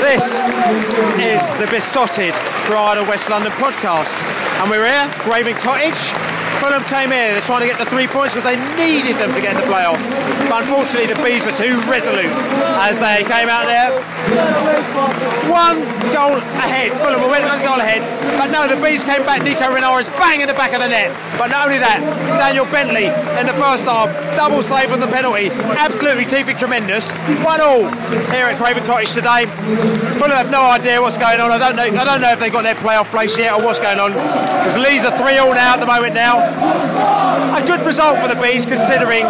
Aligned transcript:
This 0.00 0.40
is 1.18 1.48
the 1.58 1.66
Besotted 1.70 2.34
Pride 2.34 2.98
of 2.98 3.08
West 3.08 3.30
London 3.30 3.52
podcast. 3.52 4.12
And 4.60 4.70
we're 4.70 4.86
here, 4.86 5.10
Craven 5.20 5.54
Cottage. 5.54 6.33
Fulham 6.64 6.82
came 6.84 7.12
here, 7.12 7.36
they're 7.36 7.44
trying 7.44 7.60
to 7.60 7.68
get 7.68 7.76
the 7.76 7.84
three 7.84 8.06
points 8.08 8.32
because 8.32 8.48
they 8.48 8.56
needed 8.80 9.20
them 9.20 9.28
to 9.36 9.40
get 9.44 9.52
in 9.52 9.60
the 9.60 9.68
playoffs. 9.68 10.00
But 10.48 10.64
unfortunately, 10.64 11.12
the 11.12 11.20
Bees 11.20 11.44
were 11.44 11.52
too 11.52 11.76
resolute 11.84 12.32
as 12.80 12.96
they 13.04 13.20
came 13.28 13.52
out 13.52 13.68
there. 13.68 13.92
One 15.44 15.84
goal 16.16 16.40
ahead. 16.64 16.96
Fulham 17.04 17.20
were 17.20 17.28
one 17.28 17.60
goal 17.60 17.76
ahead. 17.76 18.00
But 18.40 18.48
no, 18.48 18.64
the 18.64 18.80
Bees 18.80 19.04
came 19.04 19.28
back. 19.28 19.44
Nico 19.44 19.68
Yennaris 19.76 20.08
bang 20.16 20.40
in 20.40 20.48
the 20.48 20.56
back 20.56 20.72
of 20.72 20.80
the 20.80 20.88
net. 20.88 21.12
But 21.36 21.52
not 21.52 21.68
only 21.68 21.76
that, 21.84 22.00
Daniel 22.40 22.64
Bentley 22.72 23.12
in 23.12 23.44
the 23.44 23.52
first 23.60 23.84
half, 23.84 24.08
double 24.32 24.62
save 24.62 24.88
on 24.88 25.00
the 25.00 25.06
penalty. 25.06 25.52
Absolutely 25.76 26.24
teething 26.24 26.56
tremendous. 26.56 27.12
One 27.44 27.60
all 27.60 27.84
here 28.32 28.48
at 28.48 28.56
Craven 28.56 28.84
Cottage 28.88 29.12
today. 29.12 29.44
Fulham 30.16 30.32
have 30.32 30.50
no 30.50 30.64
idea 30.64 30.96
what's 30.96 31.18
going 31.20 31.44
on. 31.44 31.52
I 31.52 31.60
don't 31.60 31.76
know. 31.76 31.92
I 31.92 32.04
don't 32.08 32.22
know 32.24 32.32
if 32.32 32.40
they've 32.40 32.52
got 32.52 32.64
their 32.64 32.80
playoff 32.80 33.12
place 33.12 33.36
yet 33.36 33.52
or 33.52 33.60
what's 33.60 33.78
going 33.78 34.00
on. 34.00 34.16
Because 34.64 34.80
Leeds 34.80 35.04
are 35.04 35.12
three 35.20 35.36
all 35.36 35.52
now 35.52 35.74
at 35.76 35.80
the 35.80 35.86
moment 35.86 36.14
now. 36.14 36.53
A 36.54 37.62
good 37.66 37.84
result 37.86 38.18
for 38.18 38.28
the 38.28 38.38
Bees 38.40 38.66
considering 38.66 39.24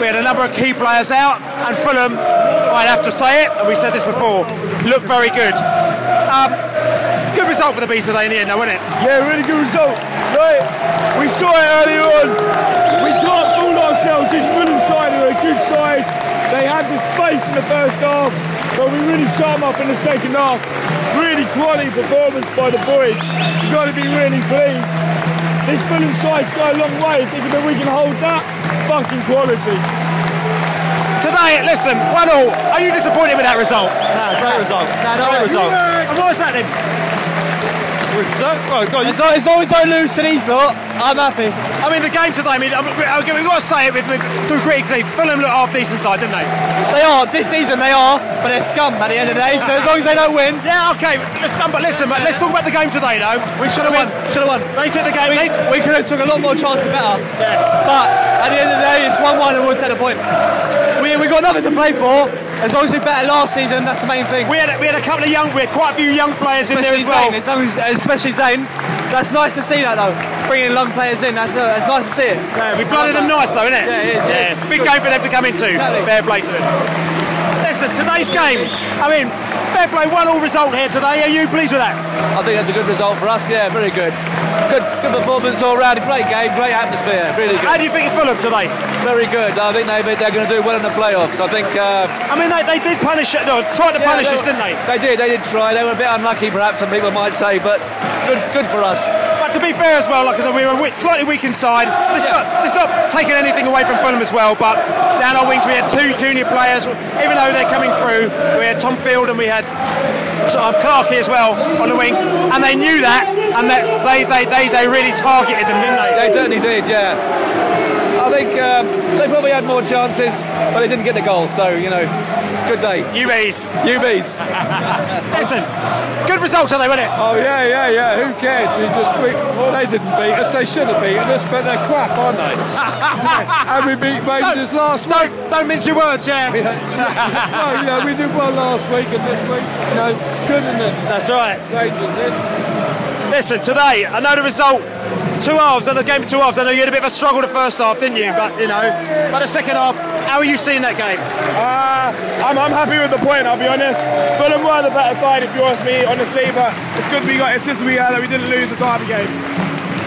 we 0.00 0.06
had 0.06 0.16
a 0.16 0.22
number 0.22 0.44
of 0.44 0.52
key 0.52 0.74
players 0.74 1.10
out 1.10 1.40
and 1.40 1.76
Fulham, 1.78 2.18
I'd 2.18 2.90
have 2.90 3.04
to 3.04 3.12
say 3.12 3.44
it, 3.44 3.50
and 3.56 3.68
we 3.68 3.74
said 3.74 3.90
this 3.90 4.04
before, 4.04 4.44
looked 4.84 5.06
very 5.06 5.30
good. 5.30 5.54
Um, 6.28 6.52
good 7.32 7.48
result 7.48 7.74
for 7.74 7.80
the 7.80 7.88
Bees 7.88 8.04
today 8.04 8.26
in 8.26 8.30
the 8.30 8.38
end, 8.38 8.50
though, 8.50 8.58
wasn't 8.58 8.76
it? 8.76 8.82
Yeah, 9.00 9.24
really 9.24 9.42
good 9.42 9.62
result. 9.62 9.96
Right, 10.36 10.60
we 11.16 11.28
saw 11.28 11.48
it 11.54 11.68
earlier 11.80 12.04
on. 12.04 12.28
We 13.00 13.12
can't 13.24 13.48
fool 13.56 13.76
ourselves. 13.78 14.30
This 14.30 14.44
Fulham 14.52 14.80
side 14.84 15.16
are 15.16 15.32
a 15.32 15.38
good 15.40 15.60
side. 15.62 16.04
They 16.52 16.66
had 16.68 16.84
the 16.92 17.00
space 17.16 17.46
in 17.48 17.54
the 17.54 17.66
first 17.66 17.96
half, 18.04 18.30
but 18.76 18.92
we 18.92 18.98
really 19.08 19.26
shut 19.40 19.56
them 19.56 19.64
up 19.64 19.80
in 19.80 19.88
the 19.88 19.96
second 19.96 20.36
half. 20.36 20.60
Really 21.16 21.48
quality 21.56 21.88
performance 21.90 22.48
by 22.52 22.68
the 22.70 22.82
boys. 22.84 23.16
You've 23.64 23.72
got 23.72 23.86
to 23.86 23.96
be 23.96 24.06
really 24.06 24.44
pleased. 24.52 25.35
This 25.66 25.82
Fulham 25.90 26.14
side's 26.22 26.46
got 26.54 26.76
a 26.76 26.78
long 26.78 26.94
way. 27.02 27.26
Thinking 27.26 27.50
that 27.50 27.66
we 27.66 27.74
can 27.74 27.90
hold 27.90 28.14
that 28.22 28.38
fucking 28.86 29.18
quality. 29.26 29.74
Today, 31.18 31.58
listen, 31.66 31.98
one 32.14 32.30
all. 32.30 32.54
Are 32.70 32.78
you 32.78 32.94
disappointed 32.94 33.34
with 33.34 33.50
that 33.50 33.58
result? 33.58 33.90
No, 33.90 34.26
great 34.38 34.62
result. 34.62 34.86
great 34.86 35.42
result. 35.42 35.74
And 35.74 36.18
what's 36.22 36.38
that 36.38 36.54
then? 36.54 36.95
So, 38.16 38.48
go, 38.72 38.80
go, 38.88 39.04
as, 39.04 39.18
long, 39.20 39.32
as 39.36 39.44
long 39.44 39.60
as 39.60 39.68
we 39.68 39.68
don't 39.68 39.92
lose 39.92 40.16
to 40.16 40.24
these 40.24 40.48
lot, 40.48 40.72
I'm 40.96 41.20
happy. 41.20 41.52
I 41.84 41.92
mean, 41.92 42.00
the 42.00 42.08
game 42.08 42.32
today, 42.32 42.56
I 42.56 42.60
mean, 42.60 42.72
okay, 42.72 43.36
we've 43.36 43.44
got 43.44 43.60
to 43.60 43.66
say 43.66 43.88
it 43.88 43.92
with, 43.92 44.08
with 44.08 44.24
through 44.48 44.64
critically, 44.64 45.04
Fulham 45.20 45.44
look 45.44 45.52
half 45.52 45.68
decent 45.68 46.00
side, 46.00 46.24
didn't 46.24 46.32
they? 46.32 46.48
They 46.96 47.04
are, 47.04 47.28
this 47.28 47.44
season 47.44 47.76
they 47.76 47.92
are, 47.92 48.16
but 48.40 48.48
they're 48.48 48.64
scum 48.64 48.96
at 48.96 49.12
the 49.12 49.20
end 49.20 49.28
of 49.28 49.36
the 49.36 49.44
day, 49.44 49.60
so 49.60 49.68
as 49.68 49.84
long 49.84 50.00
as 50.00 50.08
they 50.08 50.16
don't 50.16 50.32
win, 50.32 50.56
Yeah, 50.64 50.96
okay, 50.96 51.20
listen, 51.44 51.68
but 51.68 51.84
listen, 51.84 52.08
but 52.08 52.24
let's 52.24 52.40
talk 52.40 52.48
about 52.48 52.64
the 52.64 52.72
game 52.72 52.88
today, 52.88 53.20
though. 53.20 53.36
we 53.60 53.68
should 53.68 53.84
have 53.84 53.92
won. 53.92 54.08
Should 54.32 54.48
have 54.48 54.52
won. 54.56 54.64
They 54.80 54.88
took 54.88 55.04
the 55.04 55.12
game. 55.12 55.36
We, 55.36 55.76
we 55.76 55.78
could 55.84 56.00
have 56.00 56.08
took 56.08 56.24
a 56.24 56.28
lot 56.28 56.40
more 56.40 56.56
chances 56.56 56.88
better. 56.88 57.20
Yeah. 57.36 57.60
But 57.84 58.08
at 58.40 58.48
the 58.48 58.58
end 58.64 58.72
of 58.72 58.80
the 58.80 58.84
day, 58.88 59.04
it's 59.04 59.20
1 59.20 59.28
1 59.36 59.60
and 59.60 59.62
we'll 59.68 59.76
take 59.76 59.92
the 59.92 60.00
point. 60.00 60.16
We, 61.04 61.20
we 61.20 61.28
got 61.28 61.44
nothing 61.44 61.68
to 61.68 61.74
play 61.76 61.92
for. 61.92 62.32
As 62.64 62.72
long 62.72 62.84
as 62.84 62.92
we 62.92 62.98
better 62.98 63.28
last 63.28 63.52
season, 63.54 63.84
that's 63.84 64.00
the 64.00 64.08
main 64.08 64.24
thing. 64.26 64.48
we 64.48 64.56
had 64.56 64.72
a, 64.72 64.80
we 64.80 64.86
had 64.86 64.96
a 64.96 65.04
couple 65.04 65.24
of 65.24 65.30
young, 65.30 65.52
we 65.52 65.60
had 65.68 65.70
quite 65.70 65.92
a 65.94 65.96
few 65.96 66.10
young 66.10 66.32
players 66.40 66.70
in 66.70 66.80
there 66.80 66.94
as 66.94 67.04
well. 67.04 67.30
Zain, 67.30 67.34
as 67.36 67.46
long 67.46 67.62
as, 67.62 67.76
especially 67.76 68.32
Zain. 68.32 68.64
That's 69.12 69.30
nice 69.30 69.54
to 69.54 69.62
see 69.62 69.84
that 69.86 70.00
though. 70.00 70.16
Bringing 70.48 70.72
young 70.72 70.90
players 70.96 71.22
in, 71.22 71.36
that's, 71.36 71.54
uh, 71.54 71.62
that's 71.76 71.86
nice 71.86 72.08
to 72.08 72.14
see 72.16 72.28
it. 72.32 72.40
Yeah, 72.56 72.74
we 72.74 72.84
blooded 72.88 73.14
them 73.14 73.28
nice 73.28 73.52
though, 73.52 73.68
isn't 73.68 73.76
it? 73.76 73.86
Yeah, 73.86 74.02
it 74.02 74.16
is, 74.18 74.24
yeah. 74.26 74.68
Big 74.72 74.82
game 74.82 74.98
for 75.04 75.12
them 75.12 75.22
to 75.22 75.30
come 75.30 75.44
into. 75.44 75.68
Exactly. 75.68 76.02
Fair 76.08 76.22
play 76.24 76.40
to 76.42 76.50
them. 76.50 76.64
Listen, 77.62 77.88
today's 77.92 78.32
game, 78.32 78.66
I 79.04 79.06
mean, 79.12 79.28
fair 79.76 79.86
play, 79.92 80.08
one 80.08 80.26
all 80.26 80.40
result 80.40 80.72
here 80.74 80.88
today. 80.88 81.22
Are 81.22 81.30
you 81.30 81.46
pleased 81.52 81.76
with 81.76 81.84
that? 81.84 81.94
I 82.34 82.40
think 82.42 82.56
that's 82.56 82.72
a 82.72 82.76
good 82.76 82.88
result 82.88 83.20
for 83.20 83.28
us. 83.28 83.44
Yeah, 83.52 83.68
very 83.68 83.92
good. 83.92 84.16
Good, 84.72 84.84
good 85.02 85.12
performance 85.12 85.62
all 85.62 85.76
round. 85.76 86.00
Great 86.02 86.28
game, 86.28 86.50
great 86.56 86.72
atmosphere. 86.72 87.28
Really 87.36 87.54
good. 87.54 87.64
How 87.64 87.76
do 87.76 87.84
you 87.84 87.92
think 87.92 88.08
of 88.10 88.18
Fulham 88.18 88.38
today? 88.40 88.66
Very 89.04 89.26
good. 89.28 89.54
I 89.58 89.72
think 89.72 89.86
they, 89.86 90.02
they're 90.02 90.32
going 90.32 90.46
to 90.46 90.52
do 90.52 90.62
well 90.64 90.76
in 90.76 90.82
the 90.82 90.94
playoffs. 90.96 91.38
I 91.38 91.48
think. 91.48 91.68
Uh, 91.76 92.08
I 92.08 92.34
mean, 92.34 92.50
they, 92.50 92.64
they 92.64 92.80
did 92.82 92.98
punish, 93.04 93.34
no, 93.34 93.62
tried 93.76 93.92
to 93.92 94.00
yeah, 94.00 94.12
punish 94.12 94.28
they 94.28 94.34
us, 94.34 94.42
didn't 94.42 94.60
they? 94.60 94.74
They 94.88 94.98
did. 94.98 95.20
They 95.20 95.28
did 95.28 95.44
try. 95.52 95.74
They 95.74 95.84
were 95.84 95.92
a 95.92 96.00
bit 96.00 96.08
unlucky, 96.08 96.50
perhaps 96.50 96.80
some 96.80 96.90
people 96.90 97.10
might 97.10 97.34
say, 97.34 97.58
but 97.58 97.78
good, 98.26 98.40
good 98.52 98.66
for 98.66 98.82
us. 98.82 99.35
To 99.56 99.62
be 99.64 99.72
fair 99.72 99.96
as 99.96 100.04
well, 100.04 100.28
like 100.28 100.36
I 100.36 100.44
said, 100.44 100.52
we 100.52 100.68
were 100.68 100.76
a 100.76 100.92
slightly 100.92 101.24
weak 101.24 101.40
inside. 101.42 101.88
Let's, 102.12 102.28
Yeah. 102.28 102.44
not, 102.44 102.44
let's 102.60 102.76
not 102.76 103.10
taking 103.10 103.32
anything 103.32 103.64
away 103.66 103.88
from 103.88 103.96
Fulham 104.04 104.20
as 104.20 104.28
well, 104.30 104.52
but 104.54 104.76
down 105.16 105.32
our 105.32 105.48
wings 105.48 105.64
we 105.64 105.72
had 105.72 105.88
two 105.88 106.12
junior 106.20 106.44
players, 106.44 106.84
even 107.24 107.32
though 107.40 107.48
they're 107.56 107.64
coming 107.72 107.88
through. 107.96 108.28
We 108.60 108.68
had 108.68 108.78
Tom 108.78 108.96
Field 109.00 109.32
and 109.32 109.38
we 109.40 109.46
had 109.48 109.64
um, 110.60 110.76
Clarkey 110.84 111.16
as 111.16 111.30
well 111.32 111.56
on 111.80 111.88
the 111.88 111.96
wings, 111.96 112.20
and 112.20 112.60
they 112.62 112.76
knew 112.76 113.00
that, 113.00 113.32
and 113.32 113.64
that 113.72 114.04
they, 114.04 114.28
they, 114.28 114.44
they, 114.44 114.68
they 114.68 114.84
really 114.86 115.16
targeted 115.16 115.64
them, 115.64 115.80
didn't 115.80 116.04
they? 116.04 116.12
They 116.20 116.30
certainly 116.36 116.60
did. 116.60 116.84
Yeah. 116.84 117.16
I 118.20 118.28
think 118.28 118.52
um, 118.60 118.84
they 119.16 119.24
probably 119.26 119.52
had 119.56 119.64
more 119.64 119.80
chances, 119.80 120.44
but 120.76 120.80
they 120.84 120.88
didn't 120.88 121.04
get 121.08 121.14
the 121.16 121.24
goal. 121.24 121.48
So 121.48 121.72
you 121.72 121.88
know, 121.88 122.04
good 122.66 122.80
day. 122.80 123.02
UBs. 123.14 123.72
UBs. 123.86 124.28
Listen, 125.38 125.62
good 126.26 126.40
result 126.42 126.68
today, 126.68 126.88
wasn't 126.88 127.06
it? 127.06 127.12
Oh 127.14 127.36
yeah, 127.36 127.62
yeah, 127.66 127.88
yeah. 127.90 128.12
Who 128.18 128.34
cares? 128.40 128.68
We 128.78 128.86
just 128.94 129.12
we, 129.22 129.30
they 129.72 129.86
didn't 129.90 130.12
beat 130.18 130.34
us. 130.34 130.52
They 130.52 130.64
should 130.64 130.88
have 130.88 131.00
beaten 131.02 131.24
us, 131.30 131.44
but 131.46 131.62
they're 131.62 131.80
crap, 131.86 132.16
aren't 132.18 132.38
they? 132.38 132.54
and 133.72 133.86
we 133.86 133.94
beat 133.94 134.22
Rangers 134.26 134.72
last 134.72 135.08
No, 135.08 135.22
week. 135.22 135.30
don't 135.50 135.68
mince 135.68 135.86
your 135.86 135.96
words, 135.96 136.26
yeah. 136.26 136.50
well, 136.50 137.80
you 137.80 137.86
know, 137.86 138.04
we 138.04 138.14
did 138.16 138.30
well 138.34 138.50
last 138.52 138.88
week, 138.90 139.06
and 139.08 139.22
this 139.26 139.40
week, 139.48 139.66
you 139.88 139.94
know, 139.94 140.10
it's 140.10 140.40
good, 140.48 140.62
isn't 140.64 140.80
it? 140.82 140.94
That's 141.06 141.28
right. 141.30 141.58
Rangers, 141.72 142.14
this. 142.16 142.36
Listen, 143.30 143.60
today, 143.60 144.06
I 144.06 144.20
know 144.20 144.36
the 144.36 144.42
result. 144.42 144.82
Two 145.42 145.58
halves, 145.58 145.86
and 145.86 145.96
the 145.96 146.02
game 146.02 146.22
of 146.22 146.28
two 146.28 146.38
halves. 146.38 146.58
I 146.58 146.64
know 146.64 146.70
you 146.70 146.80
had 146.80 146.88
a 146.88 146.92
bit 146.92 147.00
of 147.00 147.06
a 147.06 147.10
struggle 147.10 147.40
the 147.40 147.48
first 147.48 147.78
half, 147.78 148.00
didn't 148.00 148.16
you? 148.16 148.32
But 148.32 148.58
you 148.58 148.66
know, 148.66 148.82
but 149.30 149.40
the 149.40 149.46
second 149.46 149.76
half, 149.76 149.94
how 150.26 150.38
are 150.38 150.44
you 150.44 150.56
seeing 150.56 150.82
that 150.82 150.96
game? 150.96 151.20
Uh, 151.54 152.10
I'm, 152.44 152.58
I'm 152.58 152.72
happy 152.72 152.98
with 152.98 153.10
the 153.10 153.24
point, 153.24 153.46
I'll 153.46 153.58
be 153.58 153.68
honest. 153.68 153.98
Fulham 154.38 154.64
were 154.64 154.82
the 154.82 154.90
better 154.90 155.18
side, 155.20 155.42
if 155.42 155.54
you 155.54 155.62
ask 155.62 155.84
me, 155.84 156.04
honestly, 156.04 156.50
but 156.52 156.74
it's 156.98 157.08
good 157.10 157.24
we 157.28 157.38
got 157.38 157.54
assist 157.54 157.82
we 157.82 157.94
had 157.94 158.12
that 158.12 158.20
we 158.20 158.26
didn't 158.26 158.50
lose 158.50 158.70
the 158.70 158.76
derby 158.76 159.06
game. 159.06 159.28